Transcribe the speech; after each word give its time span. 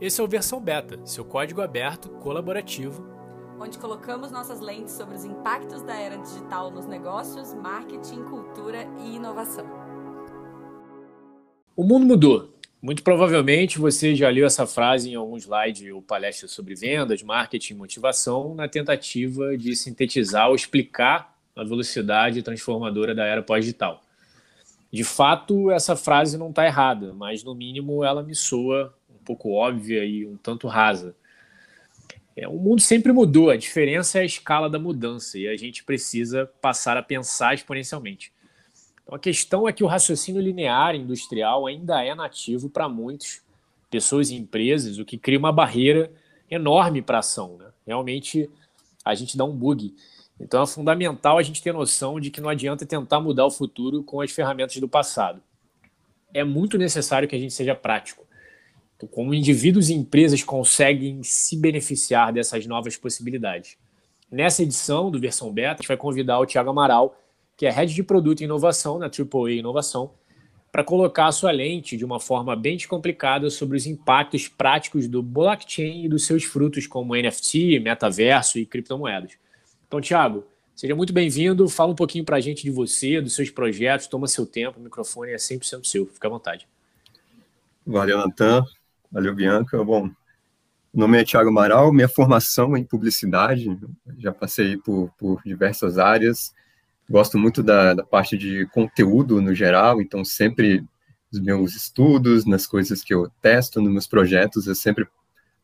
Esse 0.00 0.20
é 0.20 0.24
o 0.24 0.28
Versão 0.28 0.60
Beta, 0.60 1.04
seu 1.04 1.24
código 1.24 1.60
aberto, 1.60 2.08
colaborativo, 2.20 3.04
onde 3.58 3.78
colocamos 3.78 4.30
nossas 4.30 4.60
lentes 4.60 4.94
sobre 4.94 5.16
os 5.16 5.24
impactos 5.24 5.82
da 5.82 5.96
era 5.96 6.16
digital 6.16 6.70
nos 6.70 6.86
negócios, 6.86 7.52
marketing, 7.54 8.22
cultura 8.22 8.86
e 9.00 9.16
inovação. 9.16 9.66
O 11.74 11.82
mundo 11.82 12.06
mudou. 12.06 12.54
Muito 12.80 13.02
provavelmente 13.02 13.80
você 13.80 14.14
já 14.14 14.28
leu 14.28 14.46
essa 14.46 14.68
frase 14.68 15.10
em 15.10 15.16
algum 15.16 15.36
slide 15.36 15.90
ou 15.90 16.00
palestra 16.00 16.46
sobre 16.46 16.76
vendas, 16.76 17.20
marketing 17.24 17.72
e 17.72 17.76
motivação, 17.76 18.54
na 18.54 18.68
tentativa 18.68 19.58
de 19.58 19.74
sintetizar 19.74 20.48
ou 20.48 20.54
explicar 20.54 21.36
a 21.56 21.64
velocidade 21.64 22.40
transformadora 22.40 23.16
da 23.16 23.24
era 23.24 23.42
pós-digital. 23.42 24.00
De 24.92 25.02
fato, 25.02 25.72
essa 25.72 25.96
frase 25.96 26.38
não 26.38 26.50
está 26.50 26.64
errada, 26.64 27.12
mas 27.12 27.42
no 27.42 27.52
mínimo 27.52 28.04
ela 28.04 28.22
me 28.22 28.36
soa 28.36 28.94
pouco 29.28 29.52
óbvia 29.52 30.04
e 30.04 30.26
um 30.26 30.36
tanto 30.36 30.66
rasa. 30.66 31.14
É, 32.34 32.48
o 32.48 32.56
mundo 32.56 32.80
sempre 32.80 33.12
mudou, 33.12 33.50
a 33.50 33.56
diferença 33.56 34.18
é 34.18 34.22
a 34.22 34.24
escala 34.24 34.70
da 34.70 34.78
mudança 34.78 35.38
e 35.38 35.46
a 35.48 35.56
gente 35.56 35.84
precisa 35.84 36.46
passar 36.62 36.96
a 36.96 37.02
pensar 37.02 37.52
exponencialmente. 37.52 38.32
Então, 39.02 39.14
a 39.14 39.18
questão 39.18 39.68
é 39.68 39.72
que 39.72 39.84
o 39.84 39.86
raciocínio 39.86 40.40
linear 40.40 40.94
industrial 40.94 41.66
ainda 41.66 42.02
é 42.02 42.14
nativo 42.14 42.70
para 42.70 42.88
muitas 42.88 43.42
pessoas 43.90 44.30
e 44.30 44.36
empresas, 44.36 44.98
o 44.98 45.04
que 45.04 45.18
cria 45.18 45.38
uma 45.38 45.52
barreira 45.52 46.12
enorme 46.50 47.02
para 47.02 47.18
a 47.18 47.20
ação. 47.20 47.56
Né? 47.58 47.66
Realmente, 47.86 48.48
a 49.04 49.14
gente 49.14 49.36
dá 49.36 49.44
um 49.44 49.52
bug. 49.52 49.94
Então, 50.38 50.62
é 50.62 50.66
fundamental 50.66 51.38
a 51.38 51.42
gente 51.42 51.62
ter 51.62 51.72
noção 51.72 52.20
de 52.20 52.30
que 52.30 52.40
não 52.40 52.48
adianta 52.48 52.86
tentar 52.86 53.20
mudar 53.20 53.46
o 53.46 53.50
futuro 53.50 54.04
com 54.04 54.20
as 54.20 54.30
ferramentas 54.30 54.76
do 54.76 54.88
passado. 54.88 55.42
É 56.32 56.44
muito 56.44 56.78
necessário 56.78 57.26
que 57.26 57.34
a 57.34 57.38
gente 57.38 57.52
seja 57.52 57.74
prático. 57.74 58.27
Como 59.06 59.32
indivíduos 59.32 59.90
e 59.90 59.94
empresas 59.94 60.42
conseguem 60.42 61.22
se 61.22 61.56
beneficiar 61.56 62.32
dessas 62.32 62.66
novas 62.66 62.96
possibilidades. 62.96 63.76
Nessa 64.30 64.62
edição 64.62 65.10
do 65.10 65.20
Versão 65.20 65.52
Beta, 65.52 65.74
a 65.74 65.76
gente 65.76 65.88
vai 65.88 65.96
convidar 65.96 66.38
o 66.38 66.46
Tiago 66.46 66.70
Amaral, 66.70 67.18
que 67.56 67.64
é 67.64 67.70
Head 67.70 67.94
de 67.94 68.02
Produto 68.02 68.40
e 68.40 68.44
Inovação 68.44 68.98
na 68.98 69.06
AAA 69.06 69.52
Inovação, 69.52 70.10
para 70.70 70.84
colocar 70.84 71.26
a 71.26 71.32
sua 71.32 71.50
lente 71.50 71.96
de 71.96 72.04
uma 72.04 72.20
forma 72.20 72.54
bem 72.54 72.76
descomplicada 72.76 73.48
sobre 73.48 73.76
os 73.76 73.86
impactos 73.86 74.48
práticos 74.48 75.08
do 75.08 75.22
blockchain 75.22 76.04
e 76.04 76.08
dos 76.08 76.26
seus 76.26 76.44
frutos 76.44 76.86
como 76.86 77.16
NFT, 77.16 77.80
metaverso 77.80 78.58
e 78.58 78.66
criptomoedas. 78.66 79.32
Então, 79.86 80.00
Tiago, 80.00 80.44
seja 80.76 80.94
muito 80.94 81.12
bem-vindo. 81.12 81.68
Fala 81.68 81.92
um 81.92 81.96
pouquinho 81.96 82.24
para 82.24 82.36
a 82.36 82.40
gente 82.40 82.62
de 82.62 82.70
você, 82.70 83.20
dos 83.20 83.34
seus 83.34 83.48
projetos, 83.48 84.06
toma 84.06 84.26
seu 84.26 84.44
tempo, 84.44 84.78
o 84.78 84.82
microfone 84.82 85.32
é 85.32 85.36
100% 85.36 85.86
seu, 85.86 86.06
fica 86.06 86.28
à 86.28 86.30
vontade. 86.30 86.68
Valeu, 87.86 88.18
Natan. 88.18 88.64
Valeu, 89.10 89.34
Bianca. 89.34 89.82
Bom, 89.84 90.04
meu 90.04 90.14
nome 90.94 91.20
é 91.20 91.24
Tiago 91.24 91.50
Amaral, 91.50 91.92
minha 91.92 92.08
formação 92.08 92.76
é 92.76 92.80
em 92.80 92.84
publicidade, 92.84 93.78
já 94.18 94.32
passei 94.32 94.76
por, 94.76 95.10
por 95.18 95.42
diversas 95.44 95.98
áreas, 95.98 96.52
Gosto 97.10 97.38
muito 97.38 97.62
da, 97.62 97.94
da 97.94 98.04
parte 98.04 98.36
de 98.36 98.66
conteúdo 98.66 99.40
no 99.40 99.54
geral, 99.54 100.02
então 100.02 100.22
sempre 100.22 100.84
nos 101.32 101.40
meus 101.40 101.74
estudos, 101.74 102.44
nas 102.44 102.66
coisas 102.66 103.02
que 103.02 103.14
eu 103.14 103.30
testo, 103.40 103.80
nos 103.80 103.90
meus 103.90 104.06
projetos, 104.06 104.66
eu 104.66 104.74
sempre 104.74 105.06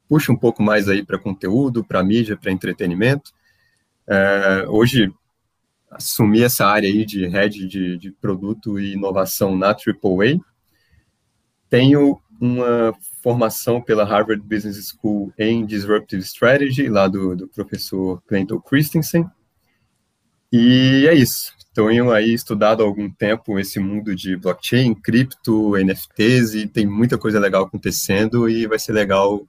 puxo 0.09 0.33
um 0.33 0.37
pouco 0.37 0.63
mais 0.63 0.89
aí 0.89 1.05
para 1.05 1.19
conteúdo, 1.19 1.85
para 1.85 2.03
mídia, 2.03 2.37
para 2.37 2.51
entretenimento. 2.51 3.31
É, 4.09 4.65
hoje 4.69 5.13
assumi 5.91 6.43
essa 6.43 6.67
área 6.67 6.89
aí 6.89 7.05
de 7.05 7.27
head 7.27 7.69
de, 7.69 7.99
de 7.99 8.11
produto 8.11 8.81
e 8.81 8.95
inovação 8.95 9.55
na 9.55 9.69
AAA. 9.69 10.41
Tenho 11.69 12.19
uma 12.41 12.95
formação 13.23 13.81
pela 13.81 14.05
Harvard 14.05 14.43
Business 14.43 14.89
School 14.89 15.33
em 15.39 15.65
Disruptive 15.65 16.23
Strategy, 16.23 16.89
lá 16.89 17.09
do, 17.09 17.35
do 17.37 17.49
professor 17.49 18.23
Clinton 18.27 18.61
Christensen. 18.61 19.27
E 20.53 21.07
é 21.09 21.15
isso. 21.15 21.53
Tenho 21.75 22.13
aí 22.13 22.33
estudado 22.33 22.83
há 22.83 22.87
algum 22.87 23.11
tempo 23.11 23.59
esse 23.59 23.81
mundo 23.81 24.15
de 24.15 24.37
blockchain, 24.37 24.95
cripto, 24.95 25.77
NFTs 25.77 26.55
e 26.55 26.69
tem 26.69 26.87
muita 26.87 27.19
coisa 27.19 27.41
legal 27.41 27.65
acontecendo 27.65 28.49
e 28.49 28.67
vai 28.67 28.79
ser 28.79 28.93
legal 28.93 29.45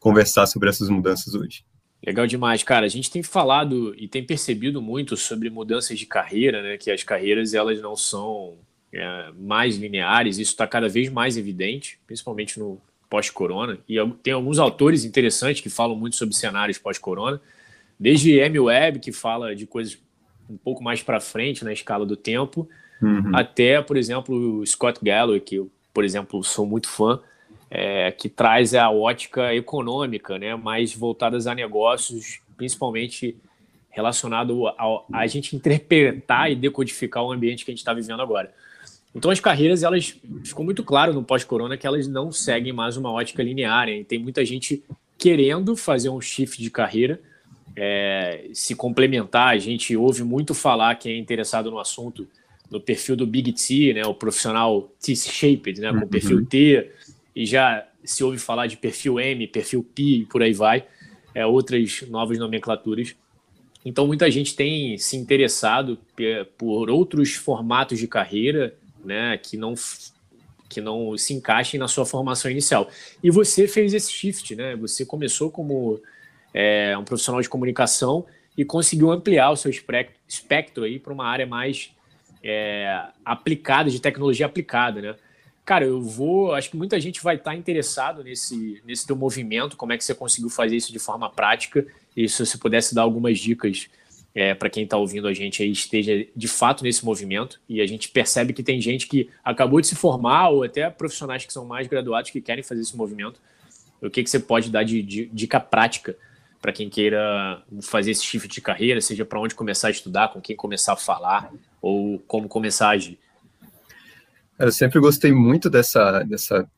conversar 0.00 0.46
sobre 0.46 0.68
essas 0.68 0.88
mudanças 0.88 1.34
hoje. 1.34 1.64
Legal 2.04 2.26
demais, 2.26 2.62
cara. 2.62 2.86
A 2.86 2.88
gente 2.88 3.10
tem 3.10 3.22
falado 3.22 3.94
e 3.96 4.08
tem 4.08 4.24
percebido 4.24 4.80
muito 4.80 5.16
sobre 5.16 5.50
mudanças 5.50 5.98
de 5.98 6.06
carreira, 6.06 6.62
né? 6.62 6.76
Que 6.76 6.90
as 6.90 7.02
carreiras 7.02 7.54
elas 7.54 7.80
não 7.80 7.96
são 7.96 8.58
é, 8.92 9.30
mais 9.38 9.76
lineares. 9.76 10.38
Isso 10.38 10.52
está 10.52 10.66
cada 10.66 10.88
vez 10.88 11.10
mais 11.10 11.36
evidente, 11.36 11.98
principalmente 12.06 12.58
no 12.58 12.80
pós-corona. 13.08 13.78
E 13.88 13.96
tem 14.22 14.32
alguns 14.32 14.58
autores 14.58 15.04
interessantes 15.04 15.60
que 15.60 15.70
falam 15.70 15.96
muito 15.96 16.16
sobre 16.16 16.34
cenários 16.34 16.78
pós-corona, 16.78 17.40
desde 17.98 18.38
M 18.38 18.58
Web 18.60 19.00
que 19.00 19.12
fala 19.12 19.54
de 19.54 19.66
coisas 19.66 19.98
um 20.48 20.56
pouco 20.56 20.82
mais 20.82 21.02
para 21.02 21.20
frente 21.20 21.64
na 21.64 21.72
escala 21.72 22.06
do 22.06 22.16
tempo, 22.16 22.68
uhum. 23.02 23.32
até, 23.34 23.82
por 23.82 23.96
exemplo, 23.96 24.60
o 24.60 24.66
Scott 24.66 24.98
Galloway, 25.02 25.40
que 25.40 25.56
eu, 25.56 25.70
por 25.92 26.04
exemplo, 26.04 26.42
sou 26.42 26.66
muito 26.66 26.88
fã, 26.88 27.20
é, 27.70 28.10
que 28.10 28.28
traz 28.28 28.74
a 28.74 28.90
ótica 28.90 29.54
econômica, 29.54 30.38
né, 30.38 30.56
mais 30.56 30.94
voltadas 30.94 31.46
a 31.46 31.54
negócios, 31.54 32.40
principalmente 32.56 33.36
relacionado 33.90 34.68
a, 34.68 35.02
a 35.12 35.26
gente 35.26 35.54
interpretar 35.54 36.50
e 36.50 36.54
decodificar 36.54 37.22
o 37.22 37.32
ambiente 37.32 37.64
que 37.64 37.70
a 37.70 37.72
gente 37.72 37.80
está 37.80 37.92
vivendo 37.92 38.22
agora. 38.22 38.54
Então 39.18 39.32
as 39.32 39.40
carreiras, 39.40 39.82
elas 39.82 40.14
ficou 40.44 40.64
muito 40.64 40.84
claro 40.84 41.12
no 41.12 41.24
pós-corona 41.24 41.76
que 41.76 41.84
elas 41.84 42.06
não 42.06 42.30
seguem 42.30 42.72
mais 42.72 42.96
uma 42.96 43.10
ótica 43.10 43.42
linear, 43.42 43.88
e 43.88 44.04
tem 44.04 44.16
muita 44.16 44.44
gente 44.44 44.80
querendo 45.18 45.74
fazer 45.74 46.08
um 46.08 46.20
shift 46.20 46.62
de 46.62 46.70
carreira, 46.70 47.20
é, 47.74 48.48
se 48.52 48.76
complementar. 48.76 49.48
A 49.48 49.58
gente 49.58 49.96
ouve 49.96 50.22
muito 50.22 50.54
falar, 50.54 50.94
quem 50.94 51.14
é 51.14 51.18
interessado 51.18 51.68
no 51.68 51.80
assunto, 51.80 52.28
no 52.70 52.80
perfil 52.80 53.16
do 53.16 53.26
Big 53.26 53.52
T, 53.52 53.92
né, 53.92 54.06
o 54.06 54.14
profissional 54.14 54.88
T-shaped, 55.02 55.80
né, 55.80 55.90
com 55.90 56.02
uhum. 56.02 56.08
perfil 56.08 56.46
T, 56.46 56.88
e 57.34 57.44
já 57.44 57.88
se 58.04 58.22
ouve 58.22 58.38
falar 58.38 58.68
de 58.68 58.76
perfil 58.76 59.18
M, 59.18 59.48
perfil 59.48 59.82
P 59.82 60.02
e 60.02 60.26
por 60.26 60.44
aí 60.44 60.52
vai, 60.52 60.86
é, 61.34 61.44
outras 61.44 62.04
novas 62.08 62.38
nomenclaturas. 62.38 63.16
Então, 63.84 64.06
muita 64.06 64.30
gente 64.30 64.54
tem 64.54 64.96
se 64.96 65.16
interessado 65.16 65.98
por 66.56 66.88
outros 66.88 67.34
formatos 67.34 67.98
de 67.98 68.06
carreira 68.06 68.77
né, 69.04 69.38
que 69.38 69.56
não 69.56 69.74
que 70.68 70.82
não 70.82 71.16
se 71.16 71.32
encaixem 71.32 71.80
na 71.80 71.88
sua 71.88 72.04
formação 72.04 72.50
inicial. 72.50 72.90
E 73.22 73.30
você 73.30 73.66
fez 73.66 73.94
esse 73.94 74.12
shift, 74.12 74.54
né? 74.54 74.76
Você 74.76 75.06
começou 75.06 75.50
como 75.50 75.98
é 76.52 76.96
um 76.96 77.04
profissional 77.04 77.40
de 77.40 77.48
comunicação 77.48 78.26
e 78.56 78.64
conseguiu 78.64 79.10
ampliar 79.10 79.50
o 79.50 79.56
seu 79.56 79.70
espectro 79.70 80.84
aí 80.84 80.98
para 80.98 81.12
uma 81.12 81.26
área 81.26 81.46
mais 81.46 81.90
é, 82.42 83.02
aplicada, 83.24 83.90
de 83.90 84.00
tecnologia 84.00 84.46
aplicada, 84.46 85.00
né? 85.00 85.14
Cara, 85.64 85.84
eu 85.84 86.00
vou. 86.02 86.54
Acho 86.54 86.70
que 86.70 86.76
muita 86.76 86.98
gente 86.98 87.22
vai 87.22 87.36
estar 87.36 87.54
interessado 87.54 88.24
nesse, 88.24 88.82
nesse 88.86 89.06
teu 89.06 89.14
movimento, 89.14 89.76
como 89.76 89.92
é 89.92 89.98
que 89.98 90.04
você 90.04 90.14
conseguiu 90.14 90.48
fazer 90.48 90.76
isso 90.76 90.90
de 90.90 90.98
forma 90.98 91.28
prática. 91.28 91.86
E 92.16 92.28
se 92.28 92.44
você 92.44 92.56
pudesse 92.56 92.94
dar 92.94 93.02
algumas 93.02 93.38
dicas 93.38 93.88
é, 94.34 94.54
para 94.54 94.70
quem 94.70 94.84
está 94.84 94.96
ouvindo 94.96 95.26
a 95.26 95.32
gente 95.32 95.62
aí, 95.62 95.70
esteja 95.70 96.26
de 96.34 96.48
fato 96.48 96.84
nesse 96.84 97.04
movimento. 97.04 97.60
E 97.68 97.80
a 97.80 97.86
gente 97.86 98.08
percebe 98.08 98.52
que 98.52 98.62
tem 98.62 98.80
gente 98.80 99.06
que 99.06 99.28
acabou 99.44 99.80
de 99.80 99.86
se 99.86 99.96
formar, 99.96 100.50
ou 100.50 100.62
até 100.62 100.88
profissionais 100.90 101.44
que 101.44 101.52
são 101.52 101.64
mais 101.64 101.86
graduados 101.86 102.30
que 102.30 102.40
querem 102.40 102.62
fazer 102.62 102.82
esse 102.82 102.96
movimento. 102.96 103.40
O 104.00 104.08
que, 104.08 104.22
que 104.22 104.30
você 104.30 104.38
pode 104.38 104.70
dar 104.70 104.84
de, 104.84 105.02
de 105.02 105.26
dica 105.26 105.58
prática 105.58 106.16
para 106.60 106.72
quem 106.72 106.88
queira 106.88 107.62
fazer 107.82 108.10
esse 108.10 108.24
shift 108.24 108.48
de 108.48 108.60
carreira, 108.60 109.00
seja 109.00 109.24
para 109.24 109.40
onde 109.40 109.54
começar 109.54 109.88
a 109.88 109.92
estudar, 109.92 110.28
com 110.28 110.40
quem 110.40 110.56
começar 110.56 110.92
a 110.92 110.96
falar 110.96 111.52
ou 111.80 112.18
como 112.20 112.48
começar 112.48 112.88
a 112.88 112.90
agir? 112.90 113.18
Eu 114.58 114.72
sempre 114.72 114.98
gostei 114.98 115.32
muito 115.32 115.70
dessa, 115.70 116.24
dessa 116.24 116.68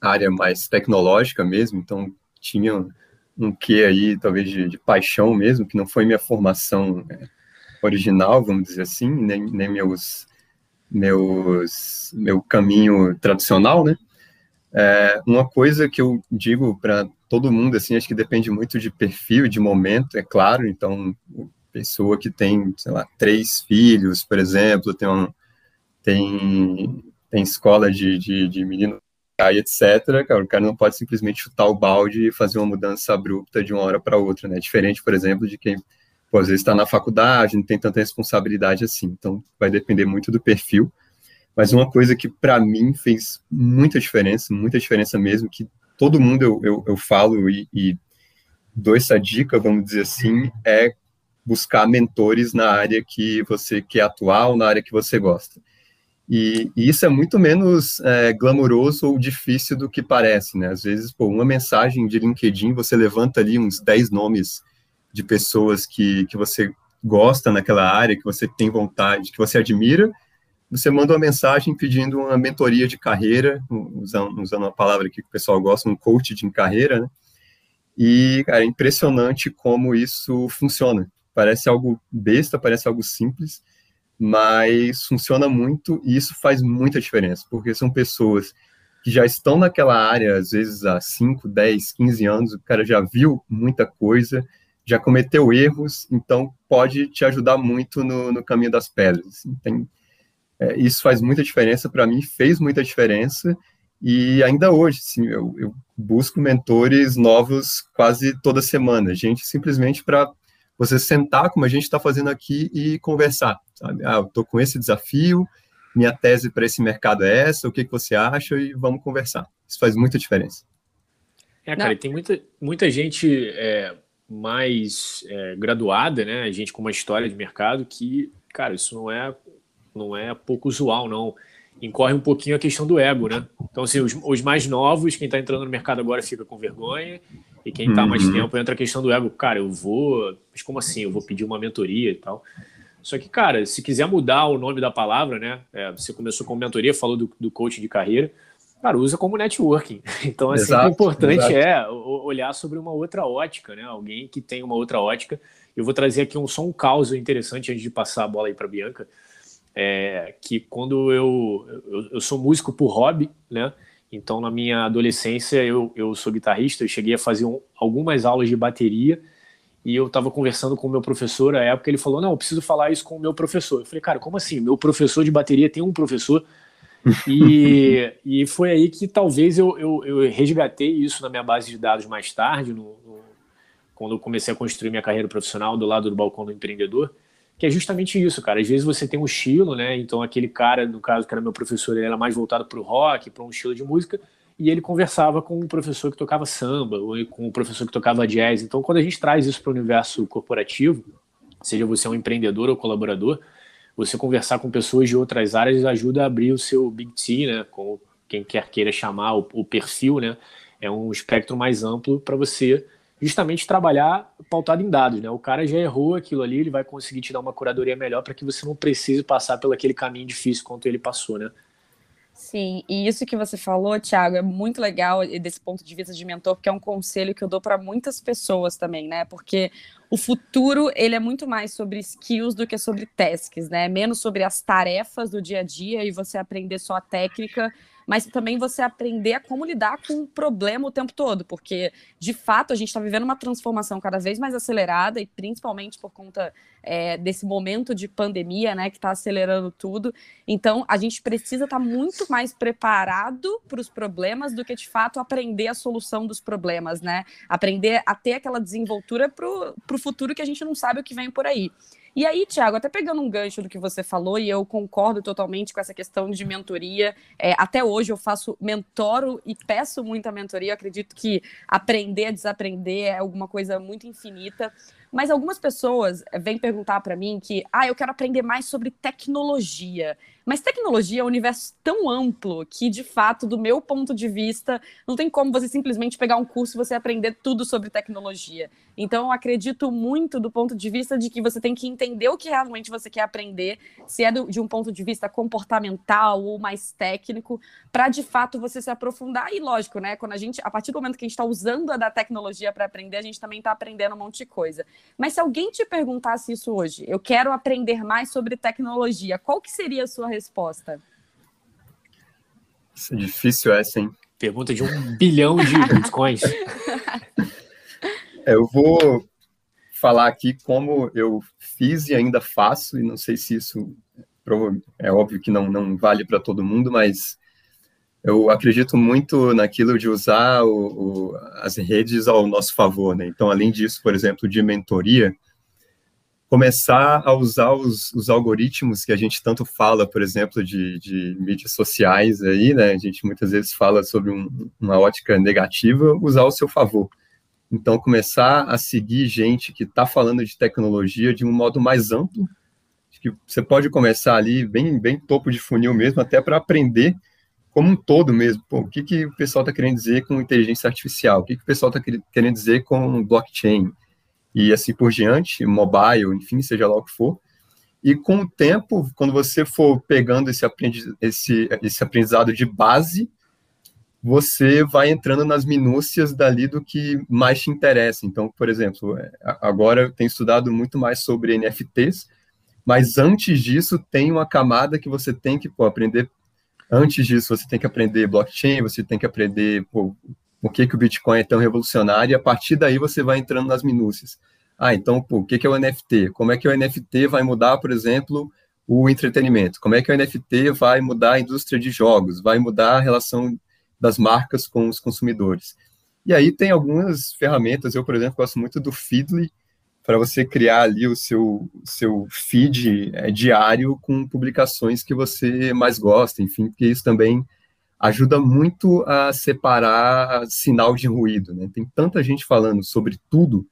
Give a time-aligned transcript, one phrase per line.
[0.00, 2.86] área mais tecnológica mesmo, então tinha
[3.46, 7.28] um quê aí, talvez, de, de paixão mesmo, que não foi minha formação é,
[7.82, 10.26] original, vamos dizer assim, nem, nem meus,
[10.90, 13.96] meus, meu caminho tradicional, né?
[14.74, 18.90] É, uma coisa que eu digo para todo mundo, assim, acho que depende muito de
[18.90, 20.66] perfil, de momento, é claro.
[20.66, 21.14] Então,
[21.72, 25.28] pessoa que tem, sei lá, três filhos, por exemplo, tem, um,
[26.02, 29.01] tem, tem escola de, de, de menino
[29.50, 33.64] etc., cara, o cara não pode simplesmente chutar o balde e fazer uma mudança abrupta
[33.64, 34.58] de uma hora para outra, né?
[34.58, 35.76] Diferente, por exemplo, de quem,
[36.30, 39.06] pô, às vezes está na faculdade, não tem tanta responsabilidade assim.
[39.06, 40.92] Então, vai depender muito do perfil.
[41.56, 45.68] Mas uma coisa que para mim fez muita diferença, muita diferença mesmo, que
[45.98, 47.96] todo mundo eu, eu, eu falo e, e
[48.74, 50.94] dou essa dica, vamos dizer assim, é
[51.44, 55.60] buscar mentores na área que você quer atuar ou na área que você gosta.
[56.34, 60.68] E, e isso é muito menos é, glamouroso ou difícil do que parece, né?
[60.68, 64.62] Às vezes, por uma mensagem de LinkedIn, você levanta ali uns 10 nomes
[65.12, 66.72] de pessoas que, que você
[67.04, 70.10] gosta naquela área, que você tem vontade, que você admira,
[70.70, 75.30] você manda uma mensagem pedindo uma mentoria de carreira, usando, usando uma palavra que o
[75.30, 77.10] pessoal gosta, um coach de carreira, né?
[77.98, 81.12] E, cara, é impressionante como isso funciona.
[81.34, 83.62] Parece algo besta, parece algo simples,
[84.24, 88.54] mas funciona muito e isso faz muita diferença, porque são pessoas
[89.02, 93.00] que já estão naquela área, às vezes há 5, 10, 15 anos, o cara já
[93.00, 94.46] viu muita coisa,
[94.86, 99.42] já cometeu erros, então pode te ajudar muito no, no caminho das pedras.
[99.60, 99.88] Tem,
[100.60, 103.58] é, isso faz muita diferença para mim, fez muita diferença,
[104.00, 110.30] e ainda hoje, eu, eu busco mentores novos quase toda semana, gente simplesmente para
[110.78, 114.04] você sentar como a gente está fazendo aqui e conversar, sabe?
[114.04, 115.46] Ah, eu estou com esse desafio,
[115.94, 119.46] minha tese para esse mercado é essa, o que, que você acha e vamos conversar.
[119.68, 120.64] Isso faz muita diferença.
[121.64, 123.94] É, cara, tem muita, muita gente é,
[124.28, 126.50] mais é, graduada, né?
[126.52, 129.34] Gente com uma história de mercado que, cara, isso não é,
[129.94, 131.34] não é pouco usual, não.
[131.80, 133.46] Incorre um pouquinho a questão do ego, né?
[133.70, 137.20] Então, assim, os, os mais novos, quem está entrando no mercado agora fica com vergonha,
[137.64, 138.08] e quem está uhum.
[138.08, 139.30] mais tempo entra a questão do ego.
[139.30, 140.36] Cara, eu vou.
[140.50, 141.02] Mas como assim?
[141.02, 142.42] Eu vou pedir uma mentoria e tal.
[143.02, 145.60] Só que, cara, se quiser mudar o nome da palavra, né?
[145.72, 148.30] É, você começou com mentoria, falou do, do coach de carreira
[148.82, 150.02] cara, usa como networking.
[150.26, 151.54] Então, assim, exato, o importante exato.
[151.54, 153.84] é olhar sobre uma outra ótica, né?
[153.84, 155.40] Alguém que tem uma outra ótica.
[155.76, 158.54] Eu vou trazer aqui um, só um caso interessante antes de passar a bola aí
[158.54, 159.08] para Bianca.
[159.74, 163.72] É, que quando eu, eu, eu, sou músico por hobby, né?
[164.12, 168.46] Então, na minha adolescência, eu, eu sou guitarrista, eu cheguei a fazer um, algumas aulas
[168.46, 169.22] de bateria
[169.82, 172.60] e eu estava conversando com o meu professor à época, ele falou, não, eu preciso
[172.60, 173.80] falar isso com o meu professor.
[173.80, 174.60] Eu falei, cara, como assim?
[174.60, 176.44] Meu professor de bateria tem um professor
[177.26, 181.78] e, e foi aí que talvez eu, eu, eu, resgatei isso na minha base de
[181.78, 183.20] dados mais tarde, no, no,
[183.94, 187.14] quando eu comecei a construir minha carreira profissional do lado do balcão do empreendedor,
[187.58, 188.60] que é justamente isso, cara.
[188.60, 189.96] Às vezes você tem um estilo, né?
[189.96, 192.82] Então aquele cara, no caso que era meu professor, ele era mais voltado para o
[192.82, 194.20] rock, para um estilo de música,
[194.58, 198.26] e ele conversava com um professor que tocava samba, ou com um professor que tocava
[198.26, 198.62] jazz.
[198.62, 201.04] Então quando a gente traz isso para o universo corporativo,
[201.62, 203.38] seja você um empreendedor ou colaborador,
[203.96, 207.64] você conversar com pessoas de outras áreas ajuda a abrir o seu Big T, né?
[207.70, 210.36] Com quem quer queira chamar o, perfil, né?
[210.80, 212.86] É um espectro mais amplo para você
[213.22, 215.30] justamente trabalhar pautado em dados, né?
[215.30, 218.34] O cara já errou aquilo ali, ele vai conseguir te dar uma curadoria melhor para
[218.34, 221.50] que você não precise passar pelo aquele caminho difícil quanto ele passou, né?
[222.34, 226.24] Sim, e isso que você falou, Thiago, é muito legal desse ponto de vista de
[226.24, 229.24] mentor, porque é um conselho que eu dou para muitas pessoas também, né?
[229.26, 229.70] Porque
[230.10, 233.86] o futuro, ele é muito mais sobre skills do que sobre tasks, né?
[233.86, 237.72] Menos sobre as tarefas do dia a dia e você aprender só a técnica
[238.06, 242.32] mas também você aprender a como lidar com o problema o tempo todo, porque de
[242.32, 246.52] fato a gente está vivendo uma transformação cada vez mais acelerada e principalmente por conta
[246.82, 250.12] é, desse momento de pandemia, né, que está acelerando tudo.
[250.46, 254.88] Então a gente precisa estar tá muito mais preparado para os problemas do que de
[254.88, 257.24] fato aprender a solução dos problemas, né?
[257.48, 261.14] Aprender a ter aquela desenvoltura para o futuro que a gente não sabe o que
[261.14, 261.70] vem por aí.
[262.14, 265.72] E aí, Tiago, até pegando um gancho do que você falou, e eu concordo totalmente
[265.72, 267.16] com essa questão de mentoria.
[267.38, 270.70] É, até hoje eu faço mentoro e peço muita mentoria.
[270.70, 274.70] Eu acredito que aprender a desaprender é alguma coisa muito infinita.
[275.12, 280.16] Mas algumas pessoas vêm perguntar para mim que, ah, eu quero aprender mais sobre tecnologia.
[280.44, 284.80] Mas tecnologia é um universo tão amplo que, de fato, do meu ponto de vista,
[285.06, 288.70] não tem como você simplesmente pegar um curso e você aprender tudo sobre tecnologia.
[288.96, 292.36] Então, eu acredito muito do ponto de vista de que você tem que entender o
[292.36, 296.58] que realmente você quer aprender, se é do, de um ponto de vista comportamental ou
[296.58, 297.60] mais técnico,
[297.92, 299.52] para de fato você se aprofundar.
[299.52, 300.16] E lógico, né?
[300.16, 302.72] Quando a gente, a partir do momento que a gente está usando a da tecnologia
[302.72, 304.84] para aprender, a gente também está aprendendo um monte de coisa.
[305.16, 309.70] Mas se alguém te perguntasse isso hoje, eu quero aprender mais sobre tecnologia, qual que
[309.70, 311.00] seria a sua resposta?
[312.94, 314.10] Isso é difícil essa, hein?
[314.38, 316.42] Pergunta de um bilhão de bitcoins.
[318.44, 319.28] É, eu vou
[319.92, 323.96] falar aqui como eu fiz e ainda faço, e não sei se isso
[324.98, 327.38] é óbvio que não, não vale para todo mundo, mas
[328.24, 333.26] eu acredito muito naquilo de usar o, o, as redes ao nosso favor, né?
[333.26, 335.34] Então, além disso, por exemplo, de mentoria,
[336.48, 341.36] começar a usar os, os, algoritmos que a gente tanto fala, por exemplo, de, de
[341.40, 342.92] mídias sociais aí, né?
[342.92, 347.08] A gente muitas vezes fala sobre um, uma ótica negativa, usar ao seu favor.
[347.70, 352.46] Então, começar a seguir gente que está falando de tecnologia de um modo mais amplo,
[353.20, 357.16] que você pode começar ali bem, bem topo de funil mesmo, até para aprender
[357.72, 358.62] como um todo mesmo.
[358.68, 361.40] Pô, o que, que o pessoal está querendo dizer com inteligência artificial?
[361.40, 362.00] O que, que o pessoal está
[362.32, 363.92] querendo dizer com blockchain?
[364.54, 367.38] e assim por diante, mobile, enfim, seja lá o que for.
[368.02, 373.30] E com o tempo, quando você for pegando esse, aprendiz, esse, esse aprendizado de base,
[374.22, 378.26] você vai entrando nas minúcias dali do que mais te interessa.
[378.26, 382.28] Então, por exemplo, é, agora eu tenho estudado muito mais sobre NFTs,
[382.84, 386.28] mas antes disso tem uma camada que você tem que pô, aprender.
[386.94, 390.14] Antes disso, você tem que aprender blockchain, você tem que aprender pô,
[390.60, 393.66] por que, que o Bitcoin é tão revolucionário, e a partir daí você vai entrando
[393.66, 394.38] nas minúcias.
[394.78, 396.30] Ah, então, pô, o que, que é o NFT?
[396.32, 398.52] Como é que o NFT vai mudar, por exemplo,
[398.86, 399.80] o entretenimento?
[399.80, 402.42] Como é que o NFT vai mudar a indústria de jogos?
[402.42, 403.58] Vai mudar a relação
[403.98, 405.74] das marcas com os consumidores?
[406.26, 409.50] E aí tem algumas ferramentas, eu, por exemplo, gosto muito do Feedly,
[410.04, 415.98] para você criar ali o seu, seu feed é, diário com publicações que você mais
[415.98, 417.44] gosta, enfim, porque isso também
[417.98, 421.70] ajuda muito a separar sinal de ruído, né?
[421.72, 423.64] Tem tanta gente falando sobre tudo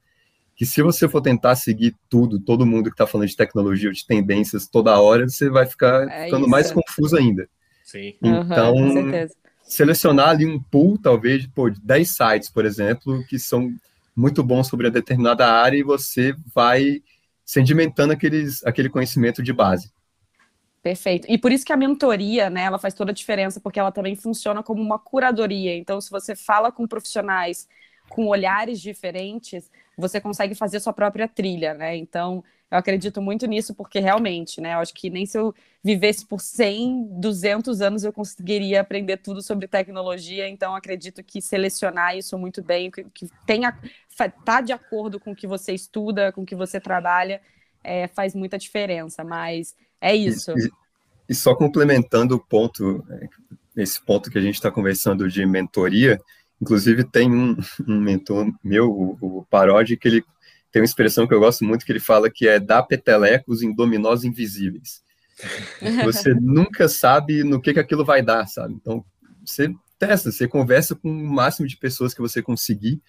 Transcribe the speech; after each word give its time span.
que 0.54 0.64
se 0.64 0.82
você 0.82 1.08
for 1.08 1.22
tentar 1.22 1.56
seguir 1.56 1.96
tudo, 2.08 2.38
todo 2.38 2.66
mundo 2.66 2.90
que 2.90 2.94
está 2.94 3.06
falando 3.06 3.28
de 3.28 3.34
tecnologia 3.34 3.88
ou 3.88 3.94
de 3.94 4.06
tendências 4.06 4.68
toda 4.68 5.00
hora, 5.00 5.26
você 5.28 5.48
vai 5.48 5.66
ficar 5.66 6.06
é 6.08 6.26
ficando 6.26 6.42
isso. 6.42 6.50
mais 6.50 6.70
confuso 6.70 7.16
ainda. 7.16 7.48
Sim. 7.82 8.14
Então, 8.22 8.74
uhum, 8.74 9.10
selecionar 9.62 10.28
ali 10.28 10.46
um 10.46 10.60
pool, 10.60 10.98
talvez, 10.98 11.46
pô, 11.46 11.70
de 11.70 11.80
10 11.80 12.10
sites, 12.10 12.50
por 12.50 12.66
exemplo, 12.66 13.24
que 13.26 13.38
são 13.38 13.72
muito 14.16 14.42
bons 14.42 14.68
sobre 14.68 14.86
a 14.86 14.90
determinada 14.90 15.46
área 15.46 15.76
e 15.76 15.82
você 15.82 16.34
vai 16.54 17.02
sedimentando 17.44 18.12
aqueles, 18.12 18.64
aquele 18.64 18.88
conhecimento 18.88 19.42
de 19.42 19.52
base. 19.52 19.90
Perfeito. 20.82 21.26
E 21.28 21.36
por 21.36 21.52
isso 21.52 21.64
que 21.64 21.72
a 21.72 21.76
mentoria, 21.76 22.48
né, 22.48 22.62
ela 22.62 22.78
faz 22.78 22.94
toda 22.94 23.10
a 23.10 23.14
diferença, 23.14 23.60
porque 23.60 23.78
ela 23.78 23.92
também 23.92 24.16
funciona 24.16 24.62
como 24.62 24.80
uma 24.80 24.98
curadoria. 24.98 25.76
Então, 25.76 26.00
se 26.00 26.10
você 26.10 26.34
fala 26.34 26.72
com 26.72 26.86
profissionais 26.86 27.68
com 28.10 28.26
olhares 28.26 28.80
diferentes, 28.80 29.70
você 30.00 30.20
consegue 30.20 30.54
fazer 30.54 30.80
sua 30.80 30.92
própria 30.92 31.28
trilha, 31.28 31.74
né? 31.74 31.96
Então, 31.96 32.42
eu 32.70 32.78
acredito 32.78 33.20
muito 33.20 33.46
nisso, 33.46 33.74
porque 33.74 33.98
realmente, 33.98 34.60
né, 34.60 34.74
eu 34.74 34.78
acho 34.78 34.94
que 34.94 35.10
nem 35.10 35.26
se 35.26 35.36
eu 35.36 35.52
vivesse 35.82 36.24
por 36.24 36.40
100, 36.40 37.20
200 37.20 37.80
anos 37.80 38.04
eu 38.04 38.12
conseguiria 38.12 38.80
aprender 38.80 39.16
tudo 39.16 39.42
sobre 39.42 39.66
tecnologia. 39.66 40.48
Então, 40.48 40.74
acredito 40.76 41.22
que 41.22 41.42
selecionar 41.42 42.16
isso 42.16 42.38
muito 42.38 42.62
bem, 42.62 42.90
que, 42.90 43.04
que 43.12 43.28
tenha, 43.44 43.76
tá 44.44 44.60
de 44.60 44.72
acordo 44.72 45.18
com 45.18 45.32
o 45.32 45.36
que 45.36 45.48
você 45.48 45.72
estuda, 45.72 46.30
com 46.30 46.42
o 46.42 46.46
que 46.46 46.54
você 46.54 46.80
trabalha, 46.80 47.40
é, 47.82 48.06
faz 48.06 48.34
muita 48.34 48.56
diferença. 48.56 49.24
Mas 49.24 49.74
é 50.00 50.14
isso. 50.14 50.52
E, 50.52 50.70
e 51.30 51.34
só 51.34 51.56
complementando 51.56 52.36
o 52.36 52.40
ponto, 52.40 53.04
é, 53.10 53.28
esse 53.82 54.00
ponto 54.00 54.30
que 54.30 54.38
a 54.38 54.42
gente 54.42 54.54
está 54.54 54.70
conversando 54.70 55.28
de 55.28 55.44
mentoria, 55.44 56.20
inclusive 56.60 57.04
tem 57.04 57.30
um, 57.30 57.56
um 57.86 58.00
mentor 58.00 58.52
meu, 58.62 58.90
o, 58.90 59.18
o 59.20 59.46
Parodi, 59.50 59.96
que 59.96 60.08
ele 60.08 60.24
tem 60.72 60.80
uma 60.80 60.86
expressão 60.86 61.26
que 61.26 61.34
eu 61.34 61.40
gosto 61.40 61.64
muito, 61.64 61.84
que 61.84 61.92
ele 61.92 62.00
fala 62.00 62.30
que 62.30 62.46
é 62.46 62.60
dar 62.60 62.82
petelecos 62.84 63.62
em 63.62 63.74
dominós 63.74 64.24
invisíveis. 64.24 65.02
Você 66.04 66.34
nunca 66.34 66.88
sabe 66.88 67.42
no 67.42 67.60
que, 67.60 67.72
que 67.72 67.80
aquilo 67.80 68.04
vai 68.04 68.22
dar, 68.22 68.46
sabe? 68.46 68.74
Então, 68.74 69.04
você 69.42 69.74
testa, 69.98 70.30
você 70.30 70.46
conversa 70.46 70.94
com 70.94 71.10
o 71.10 71.32
máximo 71.32 71.66
de 71.66 71.76
pessoas 71.76 72.12
que 72.12 72.20
você 72.20 72.42
conseguir, 72.42 73.00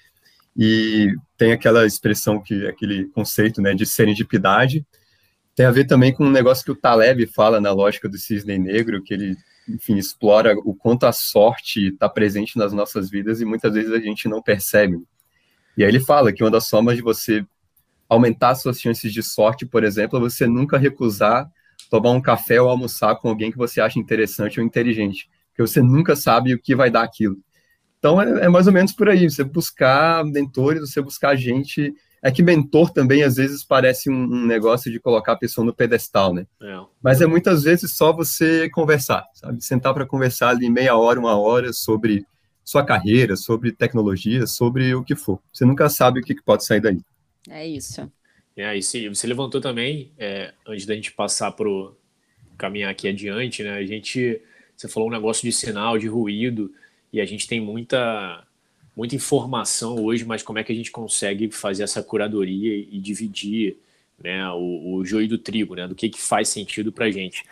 e 0.55 1.13
tem 1.37 1.51
aquela 1.51 1.85
expressão, 1.85 2.41
que 2.41 2.67
aquele 2.67 3.05
conceito 3.09 3.61
né, 3.61 3.73
de 3.73 3.85
serendipidade, 3.85 4.85
tem 5.55 5.65
a 5.65 5.71
ver 5.71 5.85
também 5.85 6.13
com 6.13 6.25
um 6.25 6.31
negócio 6.31 6.63
que 6.63 6.71
o 6.71 6.75
Taleb 6.75 7.25
fala 7.27 7.61
na 7.61 7.71
lógica 7.71 8.09
do 8.09 8.17
cisne 8.17 8.57
negro, 8.57 9.03
que 9.03 9.13
ele, 9.13 9.35
enfim, 9.75 9.97
explora 9.97 10.55
o 10.65 10.73
quanto 10.73 11.05
a 11.05 11.11
sorte 11.11 11.87
está 11.87 12.07
presente 12.09 12.57
nas 12.57 12.73
nossas 12.73 13.09
vidas 13.09 13.41
e 13.41 13.45
muitas 13.45 13.73
vezes 13.73 13.91
a 13.91 13.99
gente 13.99 14.27
não 14.27 14.41
percebe. 14.41 14.97
E 15.77 15.83
aí 15.83 15.89
ele 15.89 15.99
fala 15.99 16.31
que 16.31 16.43
uma 16.43 16.51
das 16.51 16.67
formas 16.67 16.95
de 16.95 17.01
você 17.01 17.45
aumentar 18.09 18.55
suas 18.55 18.79
chances 18.79 19.11
de 19.11 19.23
sorte, 19.23 19.65
por 19.65 19.83
exemplo, 19.83 20.17
é 20.17 20.21
você 20.21 20.45
nunca 20.45 20.77
recusar 20.77 21.49
tomar 21.89 22.11
um 22.11 22.21
café 22.21 22.61
ou 22.61 22.69
almoçar 22.69 23.15
com 23.17 23.27
alguém 23.27 23.51
que 23.51 23.57
você 23.57 23.81
acha 23.81 23.99
interessante 23.99 24.59
ou 24.59 24.65
inteligente, 24.65 25.29
porque 25.49 25.61
você 25.61 25.81
nunca 25.81 26.15
sabe 26.15 26.53
o 26.53 26.59
que 26.59 26.75
vai 26.75 26.89
dar 26.89 27.03
aquilo. 27.03 27.37
Então 27.99 28.21
é, 28.21 28.45
é 28.45 28.49
mais 28.49 28.65
ou 28.65 28.73
menos 28.73 28.93
por 28.93 29.09
aí, 29.09 29.29
você 29.29 29.43
buscar 29.43 30.23
mentores, 30.23 30.89
você 30.89 31.01
buscar 31.01 31.35
gente 31.35 31.93
é 32.21 32.31
que 32.31 32.43
mentor 32.43 32.91
também, 32.91 33.23
às 33.23 33.35
vezes, 33.35 33.63
parece 33.63 34.09
um, 34.09 34.13
um 34.13 34.45
negócio 34.45 34.91
de 34.91 34.99
colocar 34.99 35.33
a 35.33 35.37
pessoa 35.37 35.65
no 35.65 35.73
pedestal, 35.73 36.33
né? 36.33 36.45
É. 36.61 36.79
Mas 37.01 37.19
é 37.19 37.25
muitas 37.25 37.63
vezes 37.63 37.95
só 37.95 38.13
você 38.13 38.69
conversar, 38.69 39.25
sabe? 39.33 39.63
Sentar 39.63 39.93
para 39.93 40.05
conversar 40.05 40.49
ali 40.49 40.69
meia 40.69 40.95
hora, 40.95 41.19
uma 41.19 41.35
hora 41.35 41.73
sobre 41.73 42.23
sua 42.63 42.85
carreira, 42.85 43.35
sobre 43.35 43.71
tecnologia, 43.71 44.45
sobre 44.45 44.93
o 44.93 45.03
que 45.03 45.15
for. 45.15 45.39
Você 45.51 45.65
nunca 45.65 45.89
sabe 45.89 46.19
o 46.19 46.23
que, 46.23 46.35
que 46.35 46.43
pode 46.43 46.63
sair 46.63 46.79
daí. 46.79 46.99
É 47.49 47.67
isso. 47.67 48.11
É, 48.55 48.77
e 48.77 49.09
você 49.09 49.25
levantou 49.25 49.59
também, 49.59 50.11
é, 50.17 50.53
antes 50.67 50.85
da 50.85 50.93
gente 50.93 51.11
passar 51.13 51.51
para 51.51 51.67
caminhar 52.57 52.91
aqui 52.91 53.07
adiante, 53.07 53.63
né? 53.63 53.71
A 53.71 53.85
gente, 53.85 54.39
você 54.75 54.87
falou 54.87 55.09
um 55.09 55.11
negócio 55.11 55.43
de 55.43 55.51
sinal, 55.51 55.97
de 55.97 56.07
ruído, 56.07 56.71
e 57.11 57.19
a 57.19 57.25
gente 57.25 57.47
tem 57.47 57.59
muita 57.59 58.45
muita 58.95 59.15
informação 59.15 60.03
hoje, 60.03 60.25
mas 60.25 60.43
como 60.43 60.59
é 60.59 60.63
que 60.63 60.71
a 60.71 60.75
gente 60.75 60.91
consegue 60.91 61.49
fazer 61.51 61.83
essa 61.83 62.03
curadoria 62.03 62.75
e 62.75 62.99
dividir 62.99 63.77
né, 64.23 64.47
o, 64.51 64.95
o 64.95 65.05
joio 65.05 65.27
do 65.27 65.37
trigo, 65.37 65.75
né, 65.75 65.87
do 65.87 65.95
que, 65.95 66.09
que 66.09 66.21
faz 66.21 66.49
sentido 66.49 66.91
para 66.91 67.05
a 67.05 67.11
gente. 67.11 67.43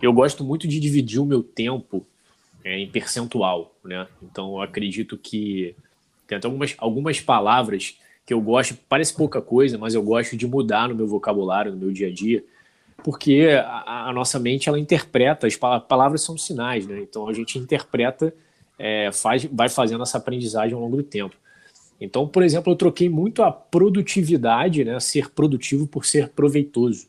Eu 0.00 0.12
gosto 0.12 0.44
muito 0.44 0.68
de 0.68 0.78
dividir 0.78 1.20
o 1.20 1.26
meu 1.26 1.42
tempo 1.42 2.06
é, 2.64 2.78
em 2.78 2.88
percentual, 2.88 3.74
né? 3.82 4.06
Então 4.22 4.54
eu 4.54 4.62
acredito 4.62 5.16
que 5.16 5.74
tem 6.26 6.38
até 6.38 6.46
algumas, 6.46 6.74
algumas 6.78 7.20
palavras 7.20 7.96
que 8.26 8.34
eu 8.34 8.40
gosto, 8.40 8.76
parece 8.88 9.14
pouca 9.14 9.40
coisa, 9.40 9.78
mas 9.78 9.94
eu 9.94 10.02
gosto 10.02 10.36
de 10.36 10.46
mudar 10.46 10.88
no 10.88 10.94
meu 10.94 11.08
vocabulário, 11.08 11.72
no 11.72 11.78
meu 11.78 11.90
dia 11.90 12.08
a 12.08 12.12
dia, 12.12 12.44
porque 13.02 13.48
a, 13.64 14.08
a 14.08 14.12
nossa 14.12 14.38
mente 14.38 14.68
ela 14.68 14.78
interpreta, 14.78 15.46
as 15.46 15.56
palavras 15.56 16.22
são 16.22 16.36
sinais, 16.36 16.86
né? 16.86 17.00
Então 17.00 17.26
a 17.26 17.32
gente 17.32 17.58
interpreta 17.58 18.34
é, 18.78 19.10
faz, 19.12 19.44
vai 19.44 19.68
fazendo 19.68 20.02
essa 20.02 20.18
aprendizagem 20.18 20.74
ao 20.74 20.80
longo 20.80 20.96
do 20.96 21.02
tempo. 21.02 21.34
Então, 22.00 22.28
por 22.28 22.42
exemplo, 22.42 22.72
eu 22.72 22.76
troquei 22.76 23.08
muito 23.08 23.42
a 23.42 23.50
produtividade, 23.50 24.84
né, 24.84 25.00
ser 25.00 25.30
produtivo 25.30 25.86
por 25.86 26.06
ser 26.06 26.28
proveitoso. 26.28 27.08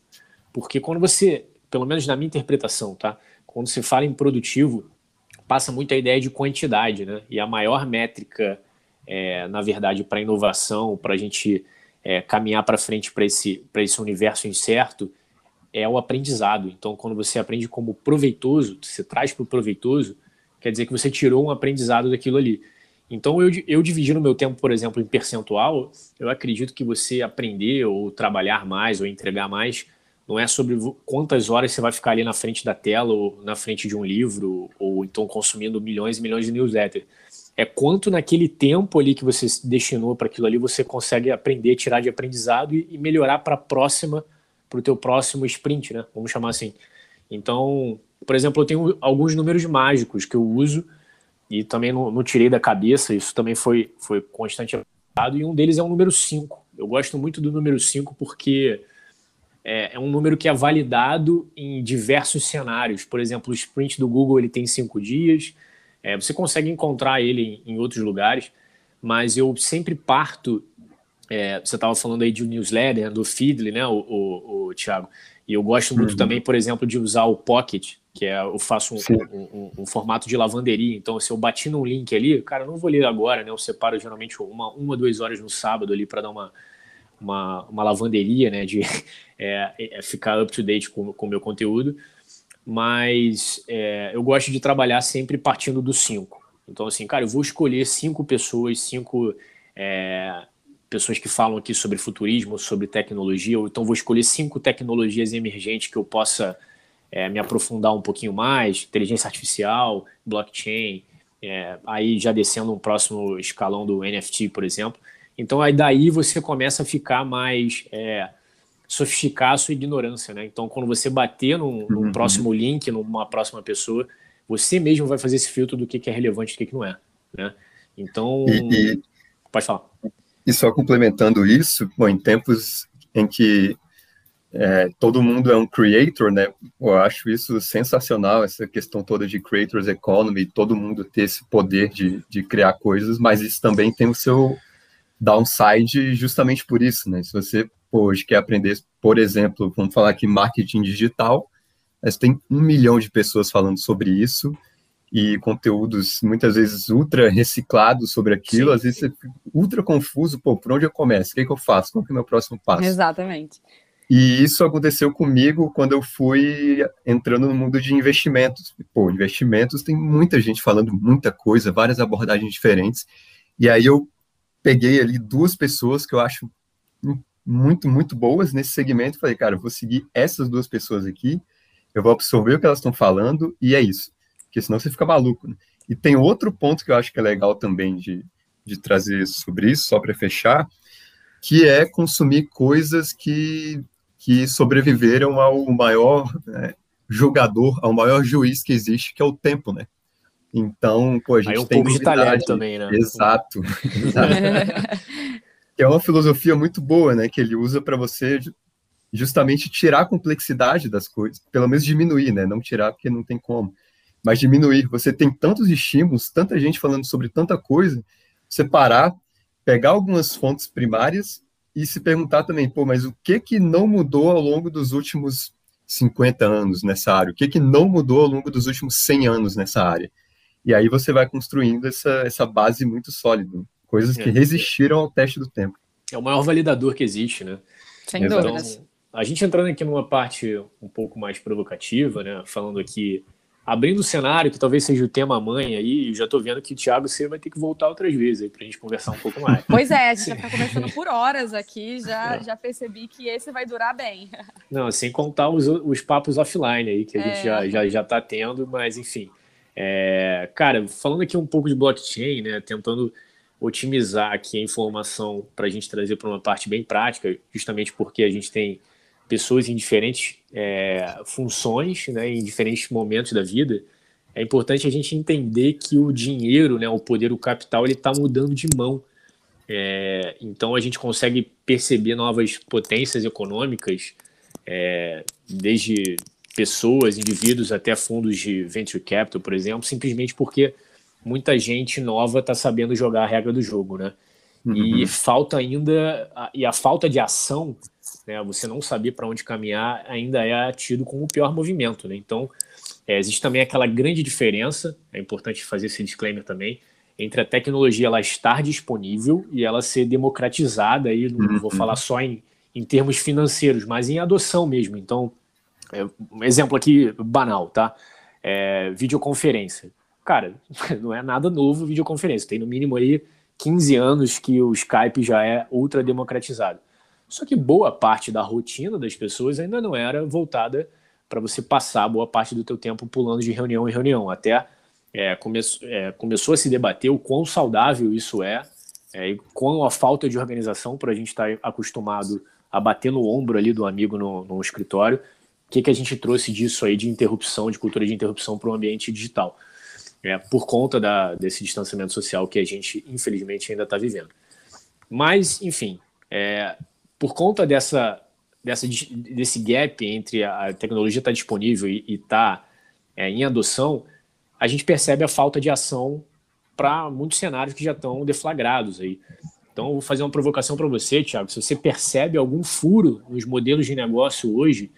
Porque 0.52 0.80
quando 0.80 0.98
você, 0.98 1.46
pelo 1.70 1.86
menos 1.86 2.06
na 2.06 2.16
minha 2.16 2.26
interpretação, 2.26 2.94
tá? 2.94 3.16
Quando 3.46 3.68
você 3.68 3.82
fala 3.82 4.04
em 4.04 4.12
produtivo, 4.12 4.90
passa 5.46 5.70
muito 5.70 5.94
a 5.94 5.96
ideia 5.96 6.20
de 6.20 6.28
quantidade, 6.28 7.06
né? 7.06 7.22
E 7.30 7.38
a 7.38 7.46
maior 7.46 7.86
métrica, 7.86 8.60
é, 9.06 9.46
na 9.46 9.62
verdade, 9.62 10.02
para 10.02 10.20
inovação, 10.20 10.96
para 10.96 11.14
a 11.14 11.16
gente 11.16 11.64
é, 12.02 12.20
caminhar 12.20 12.64
para 12.64 12.76
frente 12.76 13.12
para 13.12 13.24
esse, 13.24 13.64
esse 13.76 14.00
universo 14.00 14.48
incerto, 14.48 15.10
é 15.72 15.88
o 15.88 15.96
aprendizado. 15.96 16.68
Então, 16.68 16.96
quando 16.96 17.14
você 17.14 17.38
aprende 17.38 17.68
como 17.68 17.94
proveitoso, 17.94 18.78
você 18.82 19.04
traz 19.04 19.32
para 19.32 19.44
o 19.44 19.46
proveitoso, 19.46 20.16
quer 20.60 20.70
dizer 20.70 20.86
que 20.86 20.92
você 20.92 21.10
tirou 21.10 21.44
um 21.44 21.50
aprendizado 21.50 22.10
daquilo 22.10 22.36
ali. 22.36 22.62
Então, 23.10 23.42
eu, 23.42 23.50
eu 23.66 23.82
dividindo 23.82 24.20
meu 24.20 24.34
tempo, 24.34 24.60
por 24.60 24.70
exemplo, 24.70 25.02
em 25.02 25.04
percentual, 25.04 25.90
eu 26.18 26.28
acredito 26.28 26.72
que 26.72 26.84
você 26.84 27.22
aprender 27.22 27.84
ou 27.84 28.10
trabalhar 28.10 28.64
mais 28.64 29.00
ou 29.00 29.06
entregar 29.06 29.48
mais 29.48 29.86
não 30.30 30.38
é 30.38 30.46
sobre 30.46 30.78
quantas 31.04 31.50
horas 31.50 31.72
você 31.72 31.80
vai 31.80 31.90
ficar 31.90 32.12
ali 32.12 32.22
na 32.22 32.32
frente 32.32 32.64
da 32.64 32.72
tela 32.72 33.12
ou 33.12 33.40
na 33.42 33.56
frente 33.56 33.88
de 33.88 33.96
um 33.96 34.04
livro 34.04 34.70
ou 34.78 35.04
então 35.04 35.26
consumindo 35.26 35.80
milhões 35.80 36.18
e 36.18 36.22
milhões 36.22 36.46
de 36.46 36.52
newsletters. 36.52 37.04
É 37.56 37.64
quanto 37.64 38.12
naquele 38.12 38.48
tempo 38.48 39.00
ali 39.00 39.12
que 39.12 39.24
você 39.24 39.46
destinou 39.64 40.14
para 40.14 40.28
aquilo 40.28 40.46
ali 40.46 40.56
você 40.56 40.84
consegue 40.84 41.32
aprender, 41.32 41.74
tirar 41.74 42.00
de 42.00 42.08
aprendizado 42.08 42.76
e, 42.76 42.86
e 42.92 42.96
melhorar 42.96 43.40
para 43.40 43.54
a 43.54 43.58
próxima 43.58 44.24
o 44.72 44.80
teu 44.80 44.96
próximo 44.96 45.44
sprint, 45.46 45.92
né? 45.92 46.06
Vamos 46.14 46.30
chamar 46.30 46.50
assim. 46.50 46.74
Então, 47.28 47.98
por 48.26 48.36
exemplo, 48.36 48.62
eu 48.62 48.66
tenho 48.66 48.98
alguns 49.00 49.34
números 49.34 49.64
mágicos 49.64 50.24
que 50.24 50.36
eu 50.36 50.42
uso 50.42 50.84
e 51.50 51.64
também 51.64 51.92
não, 51.92 52.10
não 52.10 52.22
tirei 52.22 52.48
da 52.48 52.60
cabeça, 52.60 53.14
isso 53.14 53.34
também 53.34 53.54
foi, 53.54 53.92
foi 53.98 54.20
constante 54.20 54.76
e 55.34 55.44
um 55.44 55.54
deles 55.54 55.76
é 55.76 55.82
o 55.82 55.88
número 55.88 56.10
5. 56.10 56.66
Eu 56.78 56.86
gosto 56.86 57.18
muito 57.18 57.40
do 57.40 57.52
número 57.52 57.78
5 57.78 58.14
porque 58.18 58.80
é, 59.64 59.94
é, 59.94 59.98
um 59.98 60.10
número 60.10 60.36
que 60.36 60.48
é 60.48 60.54
validado 60.54 61.50
em 61.56 61.82
diversos 61.82 62.44
cenários. 62.44 63.04
Por 63.04 63.20
exemplo, 63.20 63.50
o 63.50 63.54
sprint 63.54 63.98
do 63.98 64.08
Google 64.08 64.38
ele 64.38 64.48
tem 64.48 64.66
cinco 64.66 65.00
dias, 65.00 65.54
é, 66.02 66.16
você 66.16 66.32
consegue 66.32 66.70
encontrar 66.70 67.20
ele 67.20 67.62
em, 67.66 67.74
em, 67.74 67.78
outros 67.78 68.02
lugares, 68.02 68.50
mas 69.02 69.36
eu 69.36 69.54
sempre 69.56 69.94
parto. 69.94 70.64
É, 71.28 71.60
você 71.60 71.76
estava 71.76 71.94
falando 71.94 72.22
aí 72.22 72.32
de 72.32 72.42
um 72.42 72.46
newsletter, 72.46 73.10
do 73.10 73.24
Feedly, 73.24 73.70
né, 73.70 73.86
o, 73.86 74.04
o, 74.08 74.66
o 74.66 74.74
Thiago? 74.74 75.08
E 75.46 75.52
eu 75.52 75.62
gosto 75.62 75.94
muito 75.94 76.12
uhum. 76.12 76.16
também, 76.16 76.40
por 76.40 76.54
exemplo, 76.54 76.86
de 76.86 76.98
usar 76.98 77.24
o 77.24 77.36
Pocket, 77.36 77.94
que 78.12 78.26
é 78.26 78.40
eu 78.40 78.58
faço 78.58 78.94
um, 78.94 78.98
um, 79.32 79.40
um, 79.40 79.70
um, 79.78 79.86
formato 79.86 80.28
de 80.28 80.36
lavanderia. 80.36 80.96
Então, 80.96 81.18
se 81.20 81.30
eu 81.30 81.36
bati 81.36 81.70
num 81.70 81.84
link 81.84 82.14
ali, 82.14 82.42
cara, 82.42 82.64
eu 82.64 82.68
não 82.68 82.76
vou 82.76 82.90
ler 82.90 83.04
agora, 83.04 83.44
né? 83.44 83.50
Eu 83.50 83.58
separo 83.58 83.98
geralmente 83.98 84.42
uma, 84.42 84.72
uma 84.72 84.96
duas 84.96 85.20
horas 85.20 85.40
no 85.40 85.48
sábado 85.48 85.92
ali 85.92 86.06
para 86.06 86.22
dar 86.22 86.30
uma, 86.30 86.52
uma, 87.20 87.64
uma, 87.66 87.84
lavanderia, 87.84 88.50
né? 88.50 88.66
De 88.66 88.80
é, 89.38 89.72
é 89.78 90.02
ficar 90.02 90.40
up 90.42 90.50
to 90.52 90.62
date 90.62 90.90
com 90.90 91.14
o 91.16 91.26
meu 91.26 91.40
conteúdo. 91.40 91.96
Mas 92.66 93.64
é, 93.68 94.10
eu 94.12 94.22
gosto 94.22 94.50
de 94.50 94.60
trabalhar 94.60 95.00
sempre 95.00 95.38
partindo 95.38 95.80
do 95.80 95.92
cinco. 95.92 96.40
Então, 96.68 96.86
assim, 96.86 97.06
cara, 97.06 97.24
eu 97.24 97.28
vou 97.28 97.42
escolher 97.42 97.84
cinco 97.86 98.24
pessoas, 98.24 98.80
cinco 98.80 99.34
é, 99.74 100.44
pessoas 100.88 101.18
que 101.18 101.28
falam 101.28 101.58
aqui 101.58 101.72
sobre 101.72 101.96
futurismo, 101.96 102.58
sobre 102.58 102.86
tecnologia, 102.86 103.58
ou 103.58 103.66
então 103.66 103.84
vou 103.84 103.94
escolher 103.94 104.24
cinco 104.24 104.60
tecnologias 104.60 105.32
emergentes 105.32 105.88
que 105.88 105.96
eu 105.96 106.04
possa 106.04 106.56
é, 107.10 107.28
me 107.28 107.38
aprofundar 107.38 107.94
um 107.94 108.02
pouquinho 108.02 108.32
mais, 108.32 108.84
inteligência 108.88 109.26
artificial, 109.26 110.04
blockchain, 110.24 111.02
é, 111.42 111.78
aí 111.86 112.18
já 112.18 112.32
descendo 112.32 112.72
um 112.72 112.78
próximo 112.78 113.38
escalão 113.38 113.86
do 113.86 114.00
NFT, 114.00 114.50
por 114.50 114.64
exemplo. 114.64 115.00
Então 115.36 115.60
aí 115.60 115.72
daí 115.72 116.10
você 116.10 116.40
começa 116.40 116.82
a 116.82 116.86
ficar 116.86 117.24
mais 117.24 117.84
é, 117.90 118.28
sofisticar 118.86 119.52
a 119.52 119.56
sua 119.56 119.72
ignorância, 119.72 120.34
né? 120.34 120.44
Então 120.44 120.68
quando 120.68 120.86
você 120.86 121.08
bater 121.08 121.58
num, 121.58 121.86
num 121.88 122.06
uhum. 122.06 122.12
próximo 122.12 122.52
link, 122.52 122.90
numa 122.90 123.26
próxima 123.26 123.62
pessoa, 123.62 124.06
você 124.46 124.78
mesmo 124.78 125.06
vai 125.06 125.18
fazer 125.18 125.36
esse 125.36 125.48
filtro 125.50 125.76
do 125.76 125.86
que, 125.86 125.98
que 125.98 126.10
é 126.10 126.12
relevante 126.12 126.52
e 126.52 126.54
do 126.56 126.58
que, 126.58 126.66
que 126.66 126.74
não 126.74 126.84
é, 126.84 126.96
né? 127.32 127.54
Então, 127.96 128.46
e, 128.48 128.92
e, 128.92 129.02
pode 129.50 129.64
falar. 129.64 129.82
E 130.46 130.52
só 130.52 130.72
complementando 130.72 131.46
isso, 131.46 131.90
bom, 131.96 132.08
em 132.08 132.18
tempos 132.18 132.88
em 133.14 133.26
que 133.26 133.76
é, 134.52 134.90
todo 134.98 135.22
mundo 135.22 135.50
é 135.50 135.56
um 135.56 135.66
creator, 135.66 136.32
né? 136.32 136.48
Eu 136.80 136.98
acho 136.98 137.30
isso 137.30 137.60
sensacional, 137.60 138.42
essa 138.42 138.66
questão 138.66 139.02
toda 139.02 139.26
de 139.26 139.40
creators 139.40 139.86
economy, 139.86 140.44
todo 140.44 140.74
mundo 140.74 141.04
ter 141.04 141.22
esse 141.22 141.44
poder 141.48 141.88
de, 141.88 142.22
de 142.28 142.42
criar 142.42 142.72
coisas, 142.74 143.18
mas 143.18 143.40
isso 143.40 143.60
também 143.60 143.92
tem 143.92 144.08
o 144.08 144.14
seu 144.14 144.56
downside 145.20 146.14
justamente 146.14 146.64
por 146.66 146.82
isso, 146.82 147.08
né? 147.08 147.22
Se 147.22 147.32
você 147.32 147.70
hoje 147.92 148.24
quer 148.24 148.36
aprender, 148.36 148.78
por 149.00 149.18
exemplo, 149.18 149.72
vamos 149.76 149.94
falar 149.94 150.10
aqui 150.10 150.26
marketing 150.26 150.82
digital, 150.82 151.48
mas 152.02 152.16
tem 152.16 152.40
um 152.50 152.60
milhão 152.60 152.98
de 152.98 153.10
pessoas 153.10 153.50
falando 153.50 153.78
sobre 153.78 154.10
isso, 154.10 154.52
e 155.12 155.38
conteúdos 155.38 156.20
muitas 156.22 156.54
vezes 156.54 156.88
ultra 156.88 157.28
reciclados 157.28 158.12
sobre 158.12 158.32
aquilo, 158.32 158.70
sim, 158.70 158.76
às 158.76 158.82
vezes 158.82 158.98
você 159.00 159.10
fica 159.10 159.28
ultra 159.52 159.82
confuso, 159.82 160.38
pô, 160.38 160.56
por 160.56 160.72
onde 160.72 160.86
eu 160.86 160.90
começo? 160.90 161.32
O 161.32 161.34
que, 161.34 161.40
é 161.40 161.44
que 161.44 161.50
eu 161.50 161.56
faço? 161.56 161.92
Qual 161.92 162.04
que 162.04 162.12
é 162.12 162.14
o 162.14 162.14
meu 162.14 162.24
próximo 162.24 162.60
passo? 162.64 162.84
Exatamente. 162.84 163.60
E 164.10 164.42
isso 164.42 164.64
aconteceu 164.64 165.12
comigo 165.12 165.72
quando 165.72 165.92
eu 165.92 166.02
fui 166.02 166.84
entrando 167.06 167.46
no 167.46 167.54
mundo 167.54 167.80
de 167.80 167.94
investimentos. 167.94 168.74
Pô, 168.92 169.08
investimentos 169.10 169.84
tem 169.84 169.96
muita 169.96 170.40
gente 170.40 170.60
falando 170.60 170.92
muita 170.92 171.30
coisa, 171.30 171.70
várias 171.70 172.00
abordagens 172.00 172.52
diferentes. 172.52 173.06
E 173.56 173.68
aí 173.68 173.86
eu 173.86 174.08
peguei 174.62 175.00
ali 175.00 175.16
duas 175.16 175.54
pessoas 175.54 176.04
que 176.04 176.14
eu 176.14 176.18
acho 176.18 176.50
muito, 177.46 177.88
muito 177.88 178.16
boas 178.16 178.52
nesse 178.52 178.72
segmento. 178.72 179.20
Falei, 179.20 179.36
cara, 179.36 179.54
eu 179.54 179.60
vou 179.60 179.70
seguir 179.70 180.04
essas 180.12 180.48
duas 180.48 180.66
pessoas 180.66 181.06
aqui, 181.06 181.40
eu 181.94 182.02
vou 182.02 182.10
absorver 182.10 182.54
o 182.54 182.60
que 182.60 182.66
elas 182.66 182.78
estão 182.78 182.92
falando, 182.92 183.56
e 183.62 183.76
é 183.76 183.80
isso 183.80 184.10
porque 184.50 184.60
senão 184.60 184.80
você 184.80 184.90
fica 184.90 185.06
maluco. 185.06 185.48
Né? 185.48 185.54
E 185.88 185.94
tem 185.94 186.16
outro 186.16 186.52
ponto 186.52 186.84
que 186.84 186.90
eu 186.90 186.96
acho 186.96 187.12
que 187.12 187.20
é 187.20 187.22
legal 187.22 187.54
também 187.54 187.96
de, 187.96 188.24
de 188.64 188.76
trazer 188.78 189.26
sobre 189.26 189.70
isso, 189.70 189.86
só 189.86 190.00
para 190.00 190.14
fechar, 190.14 190.68
que 191.40 191.66
é 191.66 191.86
consumir 191.86 192.48
coisas 192.48 193.12
que, 193.12 193.82
que 194.20 194.46
sobreviveram 194.46 195.40
ao 195.40 195.64
maior 195.72 196.30
né, 196.46 196.74
jogador, 197.08 197.80
ao 197.82 197.92
maior 197.92 198.22
juiz 198.22 198.62
que 198.62 198.72
existe, 198.72 199.14
que 199.14 199.22
é 199.22 199.24
o 199.24 199.32
tempo, 199.32 199.72
né? 199.72 199.86
Então, 200.52 201.18
pô, 201.24 201.36
a 201.36 201.42
gente 201.42 201.54
Aí 201.54 201.58
um 201.58 201.64
tem 201.64 201.82
pouco 201.82 201.98
de 201.98 202.04
talento 202.04 202.44
também, 202.44 202.78
né? 202.78 202.90
Exato. 202.92 203.62
exato. 203.96 204.32
é 205.78 205.88
uma 205.88 206.00
filosofia 206.00 206.54
muito 206.54 206.82
boa, 206.82 207.14
né? 207.14 207.30
Que 207.30 207.40
ele 207.40 207.56
usa 207.56 207.80
para 207.80 207.96
você 207.96 208.38
justamente 209.10 209.70
tirar 209.70 210.00
a 210.00 210.06
complexidade 210.06 210.90
das 210.90 211.08
coisas, 211.08 211.40
pelo 211.50 211.66
menos 211.66 211.82
diminuir, 211.82 212.30
né? 212.30 212.44
Não 212.44 212.60
tirar 212.60 212.92
porque 212.92 213.08
não 213.08 213.24
tem 213.24 213.38
como 213.38 213.74
mas 214.22 214.38
diminuir. 214.38 214.86
Você 214.88 215.14
tem 215.14 215.32
tantos 215.32 215.70
estímulos, 215.70 216.30
tanta 216.30 216.60
gente 216.60 216.78
falando 216.78 217.06
sobre 217.06 217.30
tanta 217.30 217.56
coisa, 217.56 218.04
você 218.46 218.62
parar, 218.62 219.14
pegar 219.64 219.90
algumas 219.90 220.36
fontes 220.36 220.66
primárias 220.66 221.42
e 221.74 221.86
se 221.86 222.00
perguntar 222.00 222.44
também, 222.44 222.68
pô, 222.68 222.84
mas 222.84 223.04
o 223.04 223.14
que 223.22 223.38
que 223.38 223.60
não 223.60 223.86
mudou 223.86 224.30
ao 224.30 224.40
longo 224.40 224.70
dos 224.70 224.92
últimos 224.92 225.52
50 225.86 226.44
anos 226.44 226.82
nessa 226.82 227.14
área? 227.14 227.32
O 227.32 227.34
que 227.34 227.48
que 227.48 227.60
não 227.60 227.88
mudou 227.88 228.20
ao 228.22 228.26
longo 228.26 228.50
dos 228.50 228.66
últimos 228.66 228.96
100 229.04 229.28
anos 229.28 229.56
nessa 229.56 229.82
área? 229.82 230.10
E 230.64 230.74
aí 230.74 230.88
você 230.88 231.12
vai 231.12 231.28
construindo 231.28 231.86
essa, 231.86 232.22
essa 232.24 232.44
base 232.44 232.84
muito 232.84 233.10
sólida, 233.10 233.62
coisas 233.86 234.16
que 234.16 234.28
é. 234.28 234.32
resistiram 234.32 234.98
ao 234.98 235.10
teste 235.10 235.38
do 235.38 235.48
tempo. 235.48 235.78
É 236.12 236.18
o 236.18 236.22
maior 236.22 236.42
validador 236.42 236.94
que 236.94 237.04
existe, 237.04 237.44
né? 237.44 237.58
Sem 238.06 238.24
então, 238.24 238.40
dúvidas. 238.40 238.82
A 239.12 239.24
gente 239.24 239.44
entrando 239.44 239.68
aqui 239.68 239.84
numa 239.84 240.06
parte 240.06 240.56
um 240.80 240.88
pouco 240.88 241.18
mais 241.18 241.38
provocativa, 241.38 242.22
né? 242.22 242.42
Falando 242.46 242.78
aqui 242.78 243.24
abrindo 243.64 244.00
o 244.00 244.02
cenário, 244.02 244.50
que 244.50 244.58
talvez 244.58 244.84
seja 244.84 245.04
o 245.04 245.08
tema 245.08 245.40
mãe 245.40 245.76
aí, 245.76 246.14
já 246.14 246.24
estou 246.24 246.40
vendo 246.40 246.60
que, 246.60 246.74
Thiago, 246.74 247.08
você 247.08 247.28
vai 247.28 247.38
ter 247.38 247.50
que 247.50 247.58
voltar 247.58 247.88
outras 247.88 248.14
vezes 248.14 248.42
aí 248.42 248.48
para 248.48 248.62
a 248.62 248.64
gente 248.64 248.78
conversar 248.78 249.12
um 249.12 249.18
pouco 249.18 249.40
mais. 249.40 249.64
Pois 249.68 249.90
é, 249.90 250.10
a 250.10 250.14
gente 250.14 250.26
já 250.30 250.34
está 250.34 250.50
conversando 250.50 250.92
por 250.92 251.08
horas 251.08 251.54
aqui, 251.54 252.00
já, 252.00 252.36
é. 252.36 252.42
já 252.42 252.56
percebi 252.56 253.06
que 253.06 253.28
esse 253.28 253.52
vai 253.52 253.66
durar 253.66 253.94
bem. 253.94 254.30
Não, 254.70 254.90
sem 254.90 255.12
contar 255.12 255.48
os, 255.50 255.68
os 255.68 256.00
papos 256.00 256.38
offline 256.38 256.90
aí, 256.90 257.04
que 257.04 257.18
a 257.18 257.20
é. 257.20 257.34
gente 257.34 257.44
já, 257.44 257.68
já, 257.68 257.88
já 257.88 258.04
tá 258.04 258.20
tendo, 258.20 258.66
mas 258.66 258.96
enfim. 258.96 259.30
É, 259.76 260.50
cara, 260.54 260.86
falando 260.88 261.22
aqui 261.22 261.36
um 261.36 261.46
pouco 261.46 261.68
de 261.68 261.74
blockchain, 261.74 262.42
né, 262.42 262.60
tentando 262.60 263.12
otimizar 263.60 264.32
aqui 264.32 264.58
a 264.58 264.62
informação 264.62 265.46
para 265.54 265.66
a 265.66 265.70
gente 265.70 265.88
trazer 265.88 266.16
para 266.16 266.28
uma 266.28 266.40
parte 266.40 266.68
bem 266.68 266.82
prática, 266.82 267.36
justamente 267.52 267.92
porque 267.92 268.22
a 268.22 268.30
gente 268.30 268.50
tem 268.50 268.80
pessoas 269.30 269.68
em 269.68 269.76
diferentes 269.76 270.34
é, 270.52 271.20
funções, 271.24 272.08
né, 272.08 272.28
em 272.28 272.42
diferentes 272.42 272.90
momentos 272.90 273.32
da 273.32 273.42
vida, 273.42 273.80
é 274.34 274.42
importante 274.42 274.88
a 274.88 274.90
gente 274.90 275.14
entender 275.14 275.74
que 275.74 275.96
o 275.96 276.12
dinheiro, 276.12 276.80
né, 276.80 276.88
o 276.88 276.98
poder, 276.98 277.32
o 277.32 277.38
capital, 277.38 277.84
ele 277.84 277.92
está 277.92 278.12
mudando 278.12 278.54
de 278.54 278.66
mão. 278.76 279.00
É, 279.68 280.34
então 280.40 280.74
a 280.74 280.80
gente 280.80 280.98
consegue 280.98 281.48
perceber 281.64 282.16
novas 282.16 282.58
potências 282.58 283.24
econômicas, 283.24 284.14
é, 284.66 285.24
desde 285.48 286.16
pessoas, 286.56 287.16
indivíduos 287.16 287.70
até 287.70 287.94
fundos 287.94 288.36
de 288.36 288.64
venture 288.64 289.02
capital, 289.02 289.40
por 289.40 289.54
exemplo, 289.54 289.84
simplesmente 289.84 290.34
porque 290.34 290.74
muita 291.24 291.56
gente 291.56 292.00
nova 292.00 292.40
está 292.40 292.54
sabendo 292.54 292.96
jogar 292.96 293.22
a 293.22 293.26
regra 293.26 293.52
do 293.52 293.62
jogo, 293.62 293.96
né? 293.96 294.12
Uhum. 294.64 294.98
E 294.98 295.06
falta 295.06 295.56
ainda 295.56 296.30
e 296.52 296.66
a 296.66 296.72
falta 296.72 297.08
de 297.08 297.18
ação 297.18 297.76
né? 298.26 298.42
Você 298.42 298.66
não 298.66 298.80
saber 298.80 299.12
para 299.12 299.26
onde 299.26 299.44
caminhar 299.44 300.04
ainda 300.08 300.44
é 300.44 300.72
tido 300.72 301.04
como 301.04 301.24
o 301.24 301.28
pior 301.28 301.54
movimento, 301.54 302.08
né? 302.08 302.16
Então, 302.16 302.50
é, 303.06 303.18
existe 303.18 303.40
também 303.40 303.62
aquela 303.62 303.86
grande 303.86 304.22
diferença, 304.22 304.96
é 305.12 305.18
importante 305.18 305.64
fazer 305.64 305.86
esse 305.86 306.02
disclaimer 306.02 306.44
também, 306.44 306.80
entre 307.18 307.40
a 307.40 307.44
tecnologia 307.44 308.06
ela 308.06 308.20
estar 308.20 308.62
disponível 308.62 309.46
e 309.52 309.64
ela 309.64 309.82
ser 309.82 310.06
democratizada, 310.06 311.10
aí 311.10 311.28
não 311.30 311.58
vou 311.58 311.70
falar 311.70 311.96
só 311.96 312.20
em, 312.20 312.42
em 312.74 312.82
termos 312.82 313.18
financeiros, 313.18 313.84
mas 313.84 314.08
em 314.08 314.18
adoção 314.18 314.66
mesmo. 314.66 314.96
Então, 314.96 315.30
é, 315.92 316.04
um 316.30 316.42
exemplo 316.42 316.76
aqui 316.76 317.12
banal, 317.18 317.68
tá? 317.68 317.94
É, 318.42 318.90
videoconferência. 318.90 319.90
Cara, 320.24 320.54
não 321.00 321.12
é 321.12 321.22
nada 321.22 321.50
novo 321.50 321.84
videoconferência, 321.84 322.48
tem 322.48 322.58
no 322.58 322.66
mínimo 322.66 322.96
aí 322.96 323.22
15 323.58 323.96
anos 323.96 324.38
que 324.38 324.60
o 324.62 324.72
Skype 324.72 325.22
já 325.22 325.44
é 325.44 325.66
ultra 325.70 326.02
democratizado. 326.02 326.78
Só 327.30 327.46
que 327.46 327.54
boa 327.54 327.92
parte 327.92 328.32
da 328.32 328.42
rotina 328.42 328.98
das 328.98 329.14
pessoas 329.14 329.60
ainda 329.60 329.80
não 329.80 329.94
era 329.94 330.26
voltada 330.26 330.88
para 331.28 331.40
você 331.40 331.62
passar 331.62 332.08
boa 332.08 332.26
parte 332.26 332.56
do 332.56 332.64
teu 332.64 332.76
tempo 332.76 333.06
pulando 333.06 333.40
de 333.40 333.52
reunião 333.52 333.88
em 333.88 333.92
reunião. 333.92 334.28
Até 334.28 334.66
é, 335.14 335.36
come 335.36 335.60
é, 335.82 336.10
começou 336.10 336.54
a 336.54 336.56
se 336.56 336.68
debater 336.68 337.08
o 337.08 337.18
quão 337.20 337.46
saudável 337.46 338.12
isso 338.12 338.42
é, 338.42 338.62
é 339.14 339.30
e 339.30 339.36
quão 339.54 339.84
a 339.84 339.90
falta 339.92 340.28
de 340.28 340.36
organização, 340.36 340.98
por 340.98 341.08
a 341.08 341.14
gente 341.14 341.28
estar 341.28 341.56
tá 341.56 341.68
acostumado 341.68 342.44
a 342.70 342.80
bater 342.80 343.12
no 343.12 343.24
ombro 343.24 343.56
ali 343.56 343.72
do 343.72 343.86
amigo 343.86 344.18
no, 344.18 344.44
no 344.44 344.60
escritório. 344.60 345.18
O 345.68 345.70
que, 345.70 345.82
que 345.82 345.90
a 345.90 345.94
gente 345.94 346.16
trouxe 346.16 346.52
disso 346.52 346.84
aí 346.84 346.96
de 346.96 347.08
interrupção, 347.08 347.70
de 347.70 347.78
cultura 347.78 348.04
de 348.04 348.12
interrupção 348.12 348.58
para 348.58 348.70
o 348.70 348.74
ambiente 348.74 349.12
digital? 349.12 349.56
É, 350.20 350.36
por 350.36 350.66
conta 350.66 350.98
da, 350.98 351.36
desse 351.36 351.62
distanciamento 351.62 352.12
social 352.12 352.46
que 352.48 352.58
a 352.58 352.64
gente, 352.64 353.04
infelizmente, 353.08 353.70
ainda 353.70 353.84
está 353.84 353.96
vivendo. 353.96 354.30
Mas, 355.08 355.62
enfim, 355.62 356.00
é, 356.28 356.76
por 357.20 357.34
conta 357.34 357.66
dessa, 357.66 358.18
dessa, 358.64 358.88
desse 358.88 359.58
gap 359.58 360.04
entre 360.06 360.42
a 360.42 360.72
tecnologia 360.72 361.18
estar 361.20 361.30
tá 361.30 361.34
disponível 361.34 361.86
e 361.86 362.02
estar 362.08 362.56
tá, 362.56 362.68
é, 363.14 363.28
em 363.28 363.44
adoção, 363.44 364.04
a 364.58 364.66
gente 364.66 364.84
percebe 364.84 365.22
a 365.22 365.28
falta 365.28 365.60
de 365.60 365.68
ação 365.68 366.24
para 366.74 367.10
muitos 367.10 367.38
cenários 367.38 367.74
que 367.74 367.84
já 367.84 367.92
estão 367.92 368.24
deflagrados 368.24 369.02
aí. 369.02 369.20
Então, 369.70 369.92
vou 369.92 370.00
fazer 370.00 370.22
uma 370.22 370.30
provocação 370.30 370.78
para 370.78 370.88
você, 370.88 371.22
Thiago. 371.22 371.50
Se 371.50 371.60
você 371.60 371.76
percebe 371.76 372.38
algum 372.38 372.64
furo 372.64 373.22
nos 373.28 373.44
modelos 373.44 373.84
de 373.84 373.94
negócio 373.94 374.56
hoje, 374.56 374.90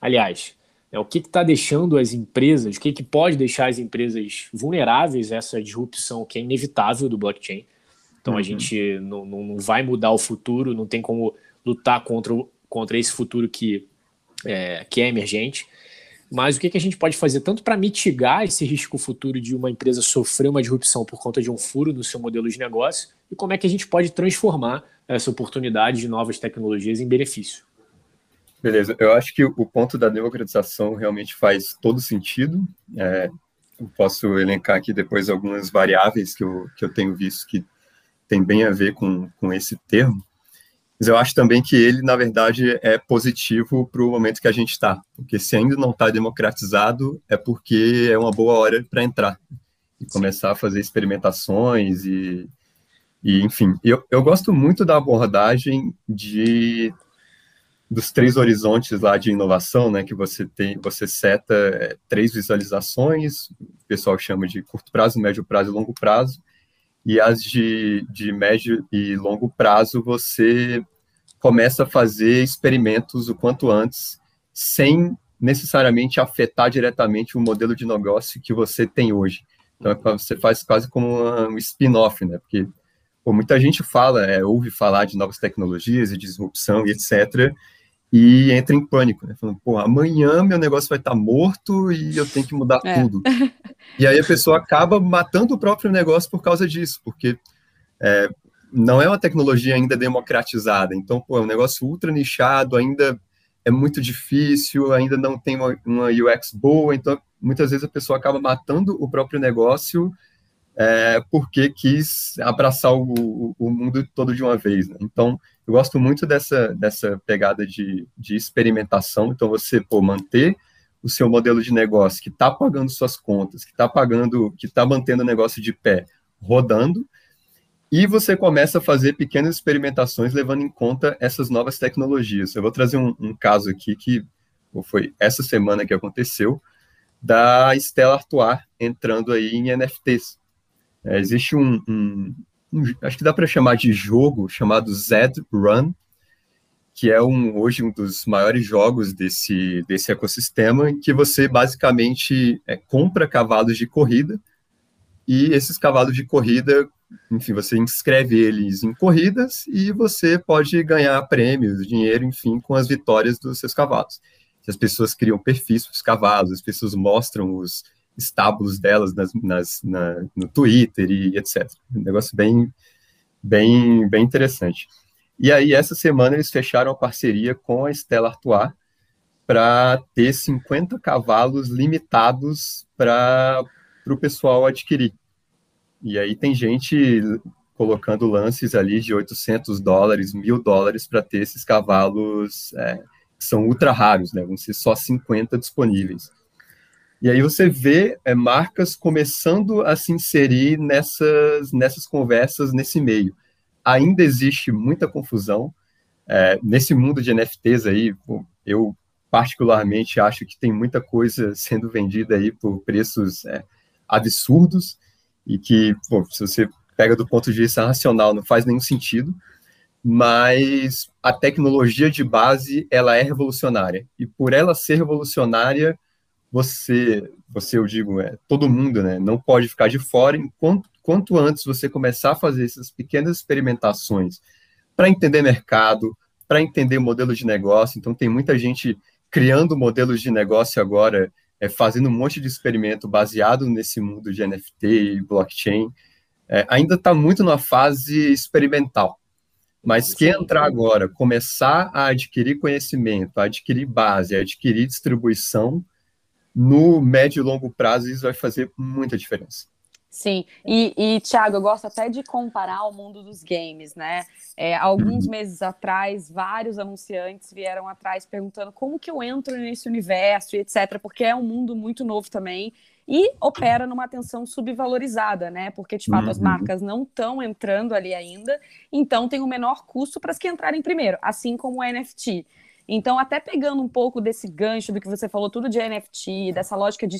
aliás, 0.00 0.54
é, 0.92 0.98
o 0.98 1.04
que 1.04 1.18
está 1.18 1.42
deixando 1.42 1.98
as 1.98 2.12
empresas, 2.12 2.76
o 2.76 2.80
que, 2.80 2.92
que 2.92 3.02
pode 3.02 3.36
deixar 3.36 3.68
as 3.68 3.80
empresas 3.80 4.48
vulneráveis 4.54 5.32
a 5.32 5.36
essa 5.36 5.60
disrupção 5.60 6.24
que 6.24 6.38
é 6.38 6.42
inevitável 6.42 7.08
do 7.08 7.18
blockchain. 7.18 7.66
Então, 8.20 8.34
uhum. 8.34 8.38
a 8.38 8.42
gente 8.42 9.00
não, 9.00 9.24
não 9.24 9.58
vai 9.58 9.82
mudar 9.82 10.12
o 10.12 10.18
futuro, 10.18 10.72
não 10.72 10.86
tem 10.86 11.02
como 11.02 11.34
lutar 11.68 12.02
contra, 12.04 12.34
contra 12.68 12.98
esse 12.98 13.12
futuro 13.12 13.48
que 13.48 13.86
é, 14.44 14.86
que 14.88 15.00
é 15.00 15.08
emergente 15.08 15.66
mas 16.30 16.56
o 16.56 16.60
que, 16.60 16.68
que 16.68 16.76
a 16.76 16.80
gente 16.80 16.96
pode 16.96 17.16
fazer 17.16 17.40
tanto 17.40 17.62
para 17.62 17.76
mitigar 17.76 18.44
esse 18.44 18.64
risco 18.64 18.98
futuro 18.98 19.40
de 19.40 19.56
uma 19.56 19.70
empresa 19.70 20.02
sofrer 20.02 20.48
uma 20.48 20.60
disrupção 20.60 21.04
por 21.04 21.20
conta 21.20 21.40
de 21.40 21.50
um 21.50 21.56
furo 21.56 21.92
no 21.92 22.04
seu 22.04 22.20
modelo 22.20 22.48
de 22.48 22.58
negócio 22.58 23.08
e 23.30 23.36
como 23.36 23.52
é 23.52 23.58
que 23.58 23.66
a 23.66 23.70
gente 23.70 23.86
pode 23.86 24.12
transformar 24.12 24.84
essa 25.06 25.30
oportunidade 25.30 26.00
de 26.00 26.08
novas 26.08 26.38
tecnologias 26.38 27.00
em 27.00 27.08
benefício. 27.08 27.64
Beleza, 28.62 28.94
eu 28.98 29.12
acho 29.12 29.34
que 29.34 29.42
o 29.44 29.64
ponto 29.64 29.96
da 29.96 30.08
democratização 30.08 30.94
realmente 30.94 31.34
faz 31.34 31.76
todo 31.80 32.00
sentido. 32.00 32.66
É, 32.96 33.30
eu 33.80 33.90
posso 33.96 34.38
elencar 34.38 34.76
aqui 34.76 34.92
depois 34.92 35.30
algumas 35.30 35.70
variáveis 35.70 36.34
que 36.34 36.44
eu, 36.44 36.66
que 36.76 36.84
eu 36.84 36.92
tenho 36.92 37.14
visto 37.14 37.46
que 37.46 37.64
tem 38.26 38.42
bem 38.42 38.64
a 38.64 38.70
ver 38.70 38.92
com, 38.92 39.30
com 39.40 39.52
esse 39.52 39.76
termo. 39.88 40.22
Mas 40.98 41.08
eu 41.08 41.16
acho 41.16 41.34
também 41.34 41.62
que 41.62 41.76
ele, 41.76 42.02
na 42.02 42.16
verdade, 42.16 42.78
é 42.82 42.98
positivo 42.98 43.86
para 43.86 44.02
o 44.02 44.10
momento 44.10 44.40
que 44.40 44.48
a 44.48 44.52
gente 44.52 44.72
está. 44.72 45.00
Porque 45.14 45.38
se 45.38 45.56
ainda 45.56 45.76
não 45.76 45.90
está 45.90 46.10
democratizado, 46.10 47.22
é 47.28 47.36
porque 47.36 48.08
é 48.10 48.18
uma 48.18 48.32
boa 48.32 48.54
hora 48.54 48.84
para 48.90 49.04
entrar 49.04 49.38
e 50.00 50.06
começar 50.06 50.50
a 50.50 50.56
fazer 50.56 50.80
experimentações 50.80 52.04
e, 52.04 52.48
e 53.22 53.40
enfim. 53.42 53.74
Eu, 53.84 54.04
eu 54.10 54.22
gosto 54.22 54.52
muito 54.52 54.84
da 54.84 54.96
abordagem 54.96 55.94
de 56.08 56.92
dos 57.90 58.12
três 58.12 58.36
horizontes 58.36 59.00
lá 59.00 59.16
de 59.16 59.30
inovação, 59.30 59.90
né, 59.90 60.04
que 60.04 60.14
você 60.14 60.44
tem, 60.44 60.78
você 60.78 61.06
seta 61.06 61.54
é, 61.54 61.96
três 62.06 62.34
visualizações, 62.34 63.50
o 63.58 63.86
pessoal 63.86 64.18
chama 64.18 64.46
de 64.46 64.62
curto 64.62 64.92
prazo, 64.92 65.18
médio 65.18 65.42
prazo 65.42 65.70
e 65.70 65.72
longo 65.72 65.94
prazo, 65.94 66.38
e 67.08 67.18
as 67.18 67.42
de, 67.42 68.06
de 68.10 68.30
médio 68.30 68.86
e 68.92 69.16
longo 69.16 69.48
prazo 69.48 70.02
você 70.02 70.84
começa 71.40 71.84
a 71.84 71.86
fazer 71.86 72.42
experimentos 72.42 73.30
o 73.30 73.34
quanto 73.34 73.70
antes, 73.70 74.20
sem 74.52 75.16
necessariamente 75.40 76.20
afetar 76.20 76.68
diretamente 76.68 77.38
o 77.38 77.40
modelo 77.40 77.74
de 77.74 77.86
negócio 77.86 78.42
que 78.42 78.52
você 78.52 78.86
tem 78.86 79.10
hoje. 79.10 79.40
Então, 79.80 79.92
é 79.92 79.94
você 79.94 80.36
faz 80.36 80.62
quase 80.62 80.90
como 80.90 81.24
um 81.48 81.56
spin-off, 81.56 82.26
né? 82.26 82.36
Porque 82.36 82.68
pô, 83.24 83.32
muita 83.32 83.58
gente 83.58 83.82
fala, 83.82 84.26
é, 84.26 84.44
ouve 84.44 84.70
falar 84.70 85.06
de 85.06 85.16
novas 85.16 85.38
tecnologias 85.38 86.12
e 86.12 86.18
disrupção 86.18 86.86
e 86.86 86.90
etc., 86.90 87.54
e 88.12 88.50
entra 88.52 88.74
em 88.74 88.84
pânico, 88.84 89.26
né? 89.26 89.34
Falando, 89.38 89.60
pô, 89.62 89.78
amanhã 89.78 90.42
meu 90.42 90.58
negócio 90.58 90.88
vai 90.88 90.98
estar 90.98 91.14
morto 91.14 91.92
e 91.92 92.16
eu 92.16 92.26
tenho 92.26 92.46
que 92.46 92.54
mudar 92.54 92.80
é. 92.84 93.02
tudo. 93.02 93.22
E 93.98 94.06
aí 94.06 94.18
a 94.18 94.24
pessoa 94.24 94.58
acaba 94.58 95.00
matando 95.00 95.54
o 95.54 95.58
próprio 95.58 95.90
negócio 95.90 96.30
por 96.30 96.42
causa 96.42 96.68
disso, 96.68 97.00
porque 97.04 97.38
é, 98.00 98.28
não 98.72 99.00
é 99.00 99.08
uma 99.08 99.18
tecnologia 99.18 99.74
ainda 99.74 99.96
democratizada. 99.96 100.94
Então, 100.94 101.20
pô, 101.20 101.38
é 101.38 101.40
um 101.40 101.46
negócio 101.46 101.86
ultra 101.86 102.12
nichado, 102.12 102.76
ainda 102.76 103.18
é 103.64 103.70
muito 103.70 104.00
difícil, 104.00 104.92
ainda 104.92 105.16
não 105.16 105.38
tem 105.38 105.56
uma, 105.56 105.76
uma 105.84 106.08
UX 106.08 106.52
boa, 106.52 106.94
então 106.94 107.20
muitas 107.40 107.70
vezes 107.70 107.84
a 107.84 107.88
pessoa 107.88 108.18
acaba 108.18 108.40
matando 108.40 108.96
o 109.02 109.10
próprio 109.10 109.40
negócio 109.40 110.12
é, 110.80 111.20
porque 111.28 111.70
quis 111.70 112.38
abraçar 112.38 112.94
o, 112.94 113.52
o, 113.58 113.68
mundo 113.68 114.06
todo 114.14 114.32
de 114.32 114.44
uma 114.44 114.56
vez. 114.56 114.88
Né? 114.88 114.96
Então, 115.00 115.38
eu 115.66 115.72
gosto 115.72 115.98
muito 115.98 116.24
dessa, 116.24 116.72
dessa 116.76 117.20
pegada 117.26 117.66
de, 117.66 118.06
de 118.16 118.36
experimentação. 118.36 119.32
Então, 119.32 119.48
você 119.48 119.80
pô, 119.80 120.00
manter 120.00 120.56
o 121.02 121.08
seu 121.08 121.28
modelo 121.28 121.60
de 121.60 121.74
negócio 121.74 122.22
que 122.22 122.28
está 122.28 122.48
pagando 122.48 122.92
suas 122.92 123.16
contas, 123.16 123.64
que 123.64 123.72
está 123.72 123.88
pagando, 123.88 124.52
que 124.56 124.66
está 124.66 124.86
mantendo 124.86 125.24
o 125.24 125.26
negócio 125.26 125.60
de 125.60 125.72
pé, 125.72 126.06
rodando, 126.40 127.04
e 127.90 128.06
você 128.06 128.36
começa 128.36 128.78
a 128.78 128.82
fazer 128.82 129.14
pequenas 129.14 129.56
experimentações 129.56 130.32
levando 130.32 130.62
em 130.62 130.68
conta 130.68 131.16
essas 131.18 131.50
novas 131.50 131.76
tecnologias. 131.78 132.54
Eu 132.54 132.62
vou 132.62 132.70
trazer 132.70 132.98
um, 132.98 133.16
um 133.18 133.34
caso 133.34 133.68
aqui 133.68 133.96
que 133.96 134.24
foi 134.84 135.12
essa 135.18 135.42
semana 135.42 135.84
que 135.84 135.94
aconteceu, 135.94 136.62
da 137.20 137.74
Stella 137.74 138.14
Artois 138.14 138.60
entrando 138.78 139.32
aí 139.32 139.48
em 139.48 139.74
NFTs. 139.76 140.38
É, 141.04 141.18
existe 141.18 141.56
um, 141.56 141.82
um, 141.88 142.34
um, 142.72 142.82
acho 143.02 143.18
que 143.18 143.24
dá 143.24 143.32
para 143.32 143.46
chamar 143.46 143.76
de 143.76 143.92
jogo 143.92 144.48
chamado 144.48 144.92
Zed 144.94 145.40
Run, 145.52 145.92
que 146.94 147.10
é 147.10 147.22
um, 147.22 147.56
hoje 147.56 147.82
um 147.82 147.92
dos 147.92 148.26
maiores 148.26 148.66
jogos 148.66 149.14
desse, 149.14 149.84
desse 149.86 150.10
ecossistema, 150.10 150.90
em 150.90 150.98
que 150.98 151.12
você 151.12 151.46
basicamente 151.46 152.60
é, 152.66 152.76
compra 152.76 153.28
cavalos 153.28 153.76
de 153.78 153.86
corrida 153.86 154.40
e 155.28 155.52
esses 155.52 155.76
cavalos 155.76 156.14
de 156.14 156.24
corrida, 156.24 156.88
enfim, 157.30 157.52
você 157.52 157.76
inscreve 157.76 158.38
eles 158.38 158.82
em 158.82 158.94
corridas 158.94 159.66
e 159.66 159.92
você 159.92 160.38
pode 160.38 160.82
ganhar 160.82 161.20
prêmios, 161.26 161.86
dinheiro, 161.86 162.24
enfim, 162.24 162.58
com 162.58 162.74
as 162.74 162.88
vitórias 162.88 163.38
dos 163.38 163.58
seus 163.58 163.74
cavalos. 163.74 164.20
As 164.66 164.76
pessoas 164.76 165.14
criam 165.14 165.38
perfis 165.38 165.86
para 165.86 165.92
os 165.92 166.02
cavalos, 166.02 166.52
as 166.52 166.60
pessoas 166.62 166.94
mostram 166.94 167.56
os, 167.56 167.84
estábulos 168.18 168.78
delas 168.78 169.14
nas, 169.14 169.32
nas, 169.34 169.80
na, 169.82 170.26
no 170.36 170.48
Twitter 170.48 171.10
e 171.10 171.38
etc. 171.38 171.70
Um 171.94 172.02
negócio 172.02 172.36
bem, 172.36 172.72
bem, 173.42 174.08
bem 174.08 174.24
interessante. 174.24 174.88
E 175.38 175.52
aí, 175.52 175.72
essa 175.72 175.94
semana, 175.94 176.34
eles 176.34 176.50
fecharam 176.50 176.90
a 176.90 176.96
parceria 176.96 177.54
com 177.54 177.86
a 177.86 177.90
Stella 177.90 178.28
Artois 178.28 178.72
para 179.46 180.02
ter 180.14 180.32
50 180.34 180.98
cavalos 180.98 181.68
limitados 181.68 182.86
para 182.96 183.64
o 184.06 184.16
pessoal 184.16 184.66
adquirir. 184.66 185.14
E 186.02 186.18
aí 186.18 186.36
tem 186.36 186.54
gente 186.54 187.22
colocando 187.74 188.28
lances 188.28 188.74
ali 188.74 189.00
de 189.00 189.14
800 189.14 189.80
dólares, 189.80 190.34
mil 190.34 190.60
dólares 190.60 191.06
para 191.06 191.22
ter 191.22 191.38
esses 191.38 191.64
cavalos 191.64 192.74
é, 192.74 192.96
que 193.38 193.44
são 193.44 193.66
ultra 193.66 193.92
raros, 193.92 194.32
né? 194.32 194.42
Vão 194.42 194.56
ser 194.56 194.74
só 194.74 194.94
50 194.94 195.56
disponíveis. 195.56 196.30
E 197.20 197.28
aí 197.28 197.42
você 197.42 197.68
vê 197.68 198.18
é, 198.24 198.34
marcas 198.34 198.94
começando 198.94 199.82
a 199.82 199.96
se 199.96 200.12
inserir 200.12 200.78
nessas, 200.78 201.72
nessas 201.72 202.06
conversas 202.06 202.72
nesse 202.72 203.00
meio. 203.00 203.36
Ainda 203.84 204.22
existe 204.22 204.70
muita 204.70 205.08
confusão. 205.08 205.74
É, 206.28 206.58
nesse 206.62 206.94
mundo 206.94 207.20
de 207.20 207.32
NFTs 207.34 207.86
aí, 207.86 208.14
eu 208.64 208.96
particularmente 209.30 210.20
acho 210.20 210.46
que 210.46 210.58
tem 210.58 210.72
muita 210.72 211.00
coisa 211.00 211.54
sendo 211.56 211.90
vendida 211.90 212.36
aí 212.36 212.52
por 212.52 212.80
preços 212.82 213.44
é, 213.46 213.64
absurdos 214.06 214.96
e 215.46 215.58
que, 215.58 215.96
pô, 216.08 216.24
se 216.30 216.40
você 216.40 216.68
pega 216.96 217.16
do 217.16 217.26
ponto 217.26 217.50
de 217.52 217.58
vista 217.58 217.86
racional, 217.86 218.32
não 218.32 218.44
faz 218.44 218.64
nenhum 218.64 218.80
sentido, 218.80 219.34
mas 220.04 221.10
a 221.22 221.32
tecnologia 221.32 222.10
de 222.10 222.22
base, 222.22 222.86
ela 222.90 223.16
é 223.16 223.22
revolucionária. 223.22 224.06
E 224.18 224.26
por 224.26 224.52
ela 224.52 224.74
ser 224.74 224.96
revolucionária, 224.96 225.98
você, 226.50 227.30
você 227.48 227.78
eu 227.78 227.86
digo, 227.86 228.20
é, 228.20 228.38
todo 228.48 228.68
mundo, 228.68 229.02
né, 229.02 229.18
não 229.18 229.38
pode 229.38 229.68
ficar 229.68 229.88
de 229.88 229.98
fora 229.98 230.36
enquanto 230.36 230.88
quanto 231.08 231.38
antes 231.38 231.64
você 231.64 231.88
começar 231.88 232.32
a 232.32 232.36
fazer 232.36 232.66
essas 232.66 232.90
pequenas 232.90 233.38
experimentações 233.38 234.42
para 234.94 235.08
entender 235.08 235.40
mercado, 235.40 236.14
para 236.46 236.60
entender 236.60 236.98
modelo 236.98 237.34
de 237.34 237.46
negócio. 237.46 237.98
Então 237.98 238.12
tem 238.12 238.28
muita 238.28 238.58
gente 238.58 238.94
criando 239.30 239.74
modelos 239.74 240.20
de 240.20 240.30
negócio 240.30 240.82
agora, 240.82 241.32
é, 241.58 241.66
fazendo 241.66 242.10
um 242.10 242.12
monte 242.12 242.42
de 242.42 242.46
experimento 242.46 243.08
baseado 243.08 243.66
nesse 243.66 244.02
mundo 244.02 244.30
de 244.30 244.46
NFT 244.46 244.86
e 244.86 245.22
blockchain. 245.22 245.88
É, 246.46 246.66
ainda 246.68 246.96
está 246.96 247.14
muito 247.14 247.42
na 247.42 247.56
fase 247.56 248.30
experimental. 248.30 249.18
Mas 249.82 250.12
quem 250.12 250.28
entrar 250.28 250.66
agora, 250.66 251.08
começar 251.08 251.90
a 251.94 252.08
adquirir 252.08 252.58
conhecimento, 252.58 253.38
a 253.38 253.44
adquirir 253.44 253.86
base, 253.86 254.36
a 254.36 254.40
adquirir 254.40 254.86
distribuição, 254.86 255.82
no 256.58 257.00
médio 257.00 257.40
e 257.40 257.44
longo 257.44 257.70
prazo 257.70 258.10
isso 258.10 258.22
vai 258.22 258.34
fazer 258.34 258.72
muita 258.76 259.16
diferença. 259.16 259.66
Sim, 260.10 260.44
e, 260.66 260.92
e 260.96 261.20
Thiago, 261.20 261.56
eu 261.56 261.60
gosto 261.60 261.86
até 261.86 262.08
de 262.08 262.24
comparar 262.24 262.82
o 262.88 262.92
mundo 262.92 263.22
dos 263.22 263.44
games, 263.44 263.94
né? 263.94 264.24
É, 264.56 264.74
alguns 264.74 265.26
uhum. 265.26 265.30
meses 265.30 265.62
atrás, 265.62 266.28
vários 266.28 266.76
anunciantes 266.76 267.52
vieram 267.52 267.86
atrás 267.86 268.26
perguntando 268.26 268.72
como 268.72 268.98
que 268.98 269.08
eu 269.08 269.22
entro 269.22 269.56
nesse 269.56 269.88
universo 269.88 270.56
e 270.56 270.58
etc., 270.58 270.98
porque 271.00 271.22
é 271.22 271.36
um 271.36 271.44
mundo 271.44 271.76
muito 271.76 272.04
novo 272.04 272.28
também 272.28 272.72
e 273.06 273.32
opera 273.40 273.86
numa 273.86 274.04
atenção 274.04 274.44
subvalorizada, 274.44 275.52
né? 275.52 275.70
Porque 275.70 275.96
de 275.96 276.06
fato 276.06 276.24
uhum. 276.24 276.30
as 276.30 276.40
marcas 276.40 276.82
não 276.82 277.04
estão 277.04 277.40
entrando 277.40 277.94
ali 277.94 278.12
ainda, 278.12 278.60
então 278.90 279.28
tem 279.28 279.40
o 279.40 279.44
um 279.44 279.48
menor 279.48 279.86
custo 279.86 280.18
para 280.18 280.32
as 280.32 280.38
que 280.38 280.48
entrarem 280.48 280.82
primeiro, 280.82 281.18
assim 281.22 281.56
como 281.56 281.80
o 281.80 281.84
NFT. 281.84 282.44
Então, 282.90 283.18
até 283.18 283.38
pegando 283.38 283.82
um 283.82 283.88
pouco 283.88 284.18
desse 284.18 284.48
gancho 284.48 284.94
do 284.94 285.00
que 285.00 285.06
você 285.06 285.28
falou, 285.28 285.50
tudo 285.50 285.68
de 285.68 285.78
NFT, 285.78 286.52
dessa 286.54 286.74
lógica 286.74 287.06
de 287.06 287.18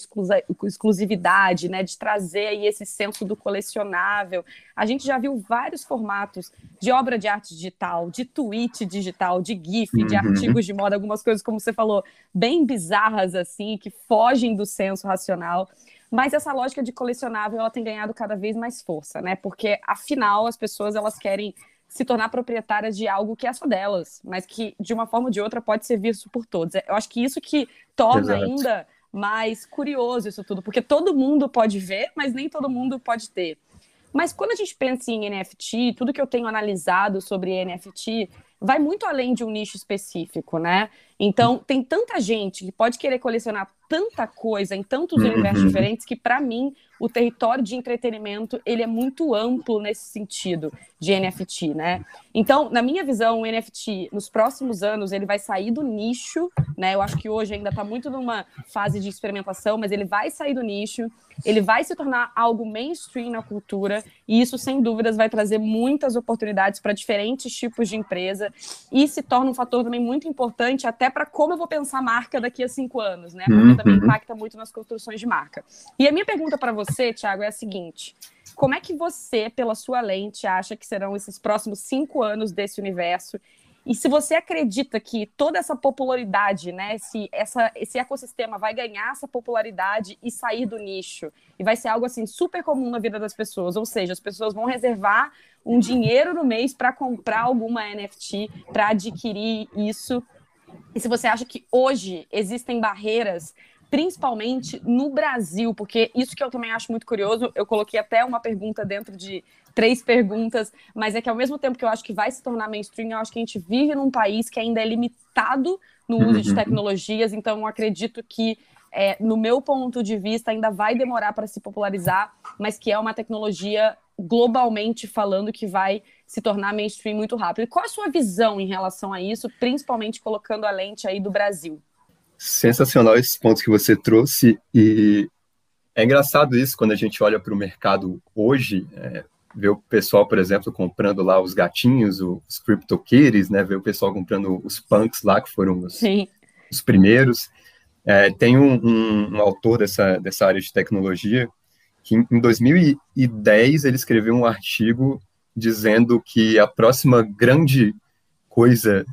exclusividade, 0.65 1.69
né, 1.69 1.83
de 1.83 1.99
trazer 1.99 2.47
aí 2.47 2.67
esse 2.67 2.87
senso 2.87 3.23
do 3.23 3.37
colecionável, 3.37 4.43
a 4.75 4.87
gente 4.87 5.05
já 5.05 5.19
viu 5.19 5.37
vários 5.37 5.85
formatos 5.85 6.51
de 6.81 6.91
obra 6.91 7.19
de 7.19 7.29
arte 7.29 7.55
digital, 7.55 8.11
de 8.11 8.25
tweet 8.25 8.87
digital, 8.87 9.43
de 9.43 9.61
GIF, 9.63 9.95
uhum. 9.95 10.07
de 10.07 10.17
artigos 10.17 10.65
de 10.65 10.73
moda, 10.73 10.97
algumas 10.97 11.23
coisas, 11.23 11.43
como 11.43 11.61
você 11.61 11.73
falou, 11.73 12.03
bem 12.33 12.65
bizarras 12.65 13.35
assim, 13.35 13.77
que 13.77 13.91
fogem 13.91 14.57
do 14.57 14.65
senso 14.65 15.07
racional. 15.07 15.69
Mas 16.11 16.33
essa 16.33 16.51
lógica 16.51 16.83
de 16.83 16.93
colecionável, 16.93 17.61
ela 17.61 17.69
tem 17.69 17.85
ganhado 17.85 18.15
cada 18.15 18.35
vez 18.35 18.57
mais 18.57 18.81
força, 18.81 19.21
né? 19.21 19.37
Porque 19.37 19.79
afinal 19.87 20.47
as 20.47 20.57
pessoas 20.57 20.95
elas 20.95 21.19
querem 21.19 21.55
se 21.89 22.05
tornar 22.05 22.29
proprietárias 22.29 22.97
de 22.97 23.09
algo 23.09 23.35
que 23.35 23.47
é 23.47 23.53
só 23.53 23.67
delas, 23.67 24.21
mas 24.23 24.45
que 24.45 24.77
de 24.79 24.93
uma 24.93 25.07
forma 25.07 25.29
ou 25.29 25.31
de 25.31 25.41
outra 25.41 25.61
pode 25.61 25.87
ser 25.87 25.97
visto 25.97 26.29
por 26.29 26.45
todos. 26.45 26.75
Eu 26.75 26.95
acho 26.95 27.09
que 27.09 27.25
isso 27.25 27.41
que 27.41 27.69
torna 27.97 28.37
Exato. 28.37 28.45
ainda 28.45 28.87
mais 29.11 29.65
curioso 29.65 30.29
isso 30.29 30.45
tudo, 30.45 30.63
porque 30.63 30.83
todo 30.83 31.15
mundo 31.15 31.49
pode 31.49 31.79
ver, 31.79 32.11
mas 32.15 32.35
nem 32.35 32.49
todo 32.49 32.69
mundo 32.69 33.01
pode 33.01 33.31
ter. 33.31 33.59
Mas 34.13 34.33
quando 34.33 34.53
a 34.53 34.55
gente 34.55 34.75
pensa 34.75 35.11
em 35.11 35.29
NFT, 35.29 35.95
tudo 35.97 36.13
que 36.13 36.21
eu 36.21 36.27
tenho 36.27 36.47
analisado 36.47 37.21
sobre 37.21 37.65
NFT 37.65 38.29
vai 38.61 38.79
muito 38.79 39.07
além 39.07 39.35
de 39.35 39.45
um 39.45 39.51
nicho 39.51 39.77
específico, 39.77 40.59
né? 40.59 40.91
Então, 41.19 41.59
tem 41.59 41.83
tanta 41.83 42.21
gente 42.21 42.65
que 42.65 42.73
pode 42.73 42.99
querer 42.99 43.19
colecionar 43.19 43.69
tanta 43.89 44.27
coisa 44.27 44.77
em 44.77 44.83
tantos 44.83 45.23
uhum. 45.23 45.31
universos 45.31 45.65
diferentes 45.65 46.05
que, 46.05 46.15
para 46.15 46.41
mim, 46.41 46.75
o 47.01 47.09
território 47.09 47.63
de 47.63 47.75
entretenimento 47.75 48.61
ele 48.67 48.83
é 48.83 48.87
muito 48.87 49.35
amplo 49.35 49.81
nesse 49.81 50.07
sentido 50.11 50.73
de 50.99 51.19
NFT, 51.19 51.75
né? 51.75 52.05
Então, 52.35 52.69
na 52.71 52.83
minha 52.83 53.05
visão, 53.05 53.41
o 53.41 53.47
NFT 53.47 54.11
nos 54.13 54.29
próximos 54.29 54.83
anos 54.83 55.13
ele 55.13 55.25
vai 55.25 55.39
sair 55.39 55.71
do 55.71 55.83
nicho, 55.83 56.51
né? 56.77 56.95
Eu 56.95 57.01
acho 57.01 57.17
que 57.17 57.29
hoje 57.29 57.55
ainda 57.55 57.71
está 57.71 57.85
muito 57.85 58.11
numa 58.11 58.45
fase 58.67 58.99
de 58.99 59.09
experimentação, 59.09 59.79
mas 59.79 59.93
ele 59.93 60.05
vai 60.05 60.29
sair 60.29 60.55
do 60.55 60.63
nicho, 60.63 61.09
ele 61.45 61.61
vai 61.61 61.85
se 61.85 61.95
tornar 61.95 62.33
algo 62.35 62.67
mainstream 62.67 63.31
na 63.31 63.43
cultura 63.43 64.05
e 64.27 64.41
isso, 64.41 64.59
sem 64.59 64.83
dúvidas, 64.83 65.17
vai 65.17 65.31
trazer 65.31 65.59
muitas 65.59 66.17
oportunidades 66.17 66.81
para 66.81 66.93
diferentes 66.93 67.55
tipos 67.55 67.89
de 67.89 67.97
empresa 67.97 68.53
e 68.91 69.07
se 69.07 69.23
torna 69.23 69.53
um 69.53 69.55
fator 69.55 69.85
também 69.85 70.01
muito 70.01 70.27
importante 70.27 70.87
até 70.87 71.08
para 71.11 71.25
como 71.25 71.55
eu 71.55 71.57
vou 71.57 71.69
pensar 71.69 72.03
marca 72.03 72.41
daqui 72.41 72.63
a 72.63 72.69
cinco 72.69 73.01
anos, 73.01 73.35
né? 73.35 73.45
Porque 73.47 73.61
uhum. 73.61 73.77
também 73.77 73.95
impacta 73.95 74.35
muito 74.35 74.57
nas 74.57 74.73
construções 74.73 75.21
de 75.21 75.27
marca. 75.27 75.65
E 75.99 76.09
a 76.09 76.13
minha 76.13 76.25
pergunta 76.25 76.59
para 76.59 76.73
você 76.73 76.89
você, 76.89 77.13
Thiago, 77.13 77.43
é 77.43 77.49
a 77.49 77.53
seguinte: 77.53 78.17
como 78.55 78.75
é 78.75 78.81
que 78.81 78.95
você, 78.95 79.51
pela 79.51 79.75
sua 79.75 80.01
lente, 80.01 80.47
acha 80.47 80.77
que 80.77 80.87
serão 80.87 81.15
esses 81.15 81.39
próximos 81.39 81.81
cinco 81.81 82.23
anos 82.23 82.51
desse 82.51 82.81
universo? 82.81 83.39
E 83.87 83.95
se 83.95 84.07
você 84.07 84.35
acredita 84.35 85.01
que 85.01 85.25
toda 85.35 85.59
essa 85.59 85.75
popularidade, 85.75 86.73
né, 86.73 86.97
esse, 86.97 87.27
essa, 87.33 87.73
esse 87.75 87.99
ecossistema 87.99 88.59
vai 88.59 88.75
ganhar 88.75 89.13
essa 89.13 89.27
popularidade 89.27 90.19
e 90.23 90.31
sair 90.31 90.67
do 90.67 90.77
nicho, 90.77 91.33
e 91.59 91.65
vai 91.65 91.75
ser 91.75 91.89
algo 91.89 92.05
assim 92.05 92.27
super 92.27 92.63
comum 92.63 92.91
na 92.91 92.99
vida 92.99 93.19
das 93.19 93.33
pessoas, 93.33 93.77
ou 93.77 93.87
seja, 93.87 94.13
as 94.13 94.21
pessoas 94.21 94.53
vão 94.53 94.67
reservar 94.67 95.33
um 95.65 95.79
dinheiro 95.79 96.35
no 96.35 96.45
mês 96.45 96.75
para 96.75 96.93
comprar 96.93 97.43
alguma 97.43 97.83
NFT, 97.95 98.51
para 98.73 98.89
adquirir 98.89 99.69
isso. 99.75 100.23
E 100.95 101.01
se 101.01 101.09
você 101.09 101.27
acha 101.27 101.45
que 101.45 101.67
hoje 101.71 102.27
existem 102.33 102.81
barreiras 102.81 103.55
principalmente 103.91 104.81
no 104.85 105.11
Brasil, 105.11 105.75
porque 105.75 106.11
isso 106.15 106.37
que 106.37 106.45
eu 106.45 106.51
também 106.51 106.73
acho 106.73 106.91
muito 106.93 107.07
curioso, 107.07 107.51
eu 107.55 107.65
coloquei 107.65 107.99
até 107.99 108.25
uma 108.25 108.39
pergunta 108.39 108.85
dentro 108.85 109.17
de 109.17 109.43
três 109.75 110.03
perguntas, 110.03 110.73
mas 110.95 111.15
é 111.15 111.23
que 111.23 111.29
ao 111.29 111.35
mesmo 111.35 111.59
tempo 111.59 111.79
que 111.79 111.85
eu 111.85 111.89
acho 111.89 112.05
que 112.05 112.13
vai 112.13 112.31
se 112.31 112.43
tornar 112.43 112.69
mainstream, 112.69 113.11
eu 113.13 113.19
acho 113.19 113.33
que 113.33 113.39
a 113.39 113.43
gente 113.43 113.59
vive 113.59 113.95
num 113.95 114.11
país 114.11 114.51
que 114.51 114.61
ainda 114.61 114.81
é 114.81 114.85
limitado 114.85 115.81
no 116.09 116.19
uso 116.29 116.41
de 116.43 116.51
uhum. 116.51 116.55
tecnologias, 116.55 117.33
então 117.33 117.61
eu 117.61 117.67
acredito 117.67 118.23
que 118.23 118.59
é, 118.93 119.17
no 119.21 119.37
meu 119.37 119.61
ponto 119.61 120.03
de 120.03 120.17
vista, 120.17 120.51
ainda 120.51 120.71
vai 120.71 120.95
demorar 120.95 121.33
para 121.33 121.47
se 121.47 121.61
popularizar, 121.61 122.35
mas 122.59 122.79
que 122.79 122.91
é 122.91 122.99
uma 122.99 123.15
tecnologia 123.15 123.97
globalmente 124.19 125.07
falando 125.07 125.53
que 125.53 125.67
vai 125.67 126.03
se 126.27 126.43
tornar 126.43 126.75
mainstream 126.75 127.17
muito 127.17 127.37
rápido. 127.37 127.65
E 127.65 127.69
qual 127.69 127.85
a 127.85 127.89
sua 127.89 128.09
visão 128.09 128.61
em 128.61 128.67
relação 128.67 129.13
a 129.13 129.23
isso, 129.23 129.49
principalmente 129.61 130.21
colocando 130.21 130.65
a 130.65 130.71
lente 130.71 131.07
aí 131.07 131.21
do 131.21 131.31
Brasil? 131.31 131.83
sensacional 132.39 133.17
esses 133.17 133.37
pontos 133.37 133.63
que 133.63 133.69
você 133.69 133.97
trouxe 133.97 134.59
e 134.73 135.29
é 135.95 136.05
engraçado 136.05 136.57
isso 136.57 136.77
quando 136.77 136.93
a 136.93 136.97
gente 136.97 137.21
olha 137.23 137.41
para 137.41 137.53
o 137.53 137.57
mercado 137.57 138.23
hoje, 138.33 138.87
é, 138.95 139.25
ver 139.53 139.71
o 139.71 139.77
pessoal, 139.77 140.29
por 140.29 140.39
exemplo, 140.39 140.73
comprando 140.73 141.25
lá 141.25 141.41
os 141.41 141.53
gatinhos, 141.53 142.21
os 142.21 142.61
CryptoKitties, 142.65 143.51
né, 143.51 143.65
ver 143.65 143.77
o 143.77 143.83
pessoal 143.83 144.15
comprando 144.15 144.65
os 144.65 144.79
punks 144.79 145.25
lá, 145.25 145.41
que 145.41 145.51
foram 145.51 145.81
os, 145.81 146.01
os 146.71 146.81
primeiros. 146.81 147.51
É, 148.07 148.31
tem 148.31 148.57
um, 148.57 148.75
um, 148.75 149.35
um, 149.35 149.41
autor 149.41 149.79
dessa, 149.79 150.19
dessa 150.19 150.47
área 150.47 150.61
de 150.61 150.73
tecnologia 150.73 151.49
que 152.09 152.17
em, 152.17 152.27
em 152.31 152.41
2010 152.41 153.85
ele 153.85 153.97
escreveu 153.97 154.35
um 154.35 154.47
artigo 154.47 155.21
dizendo 155.55 156.23
que 156.25 156.59
a 156.59 156.67
próxima 156.67 157.23
grande 157.23 157.95
coisa 158.49 159.05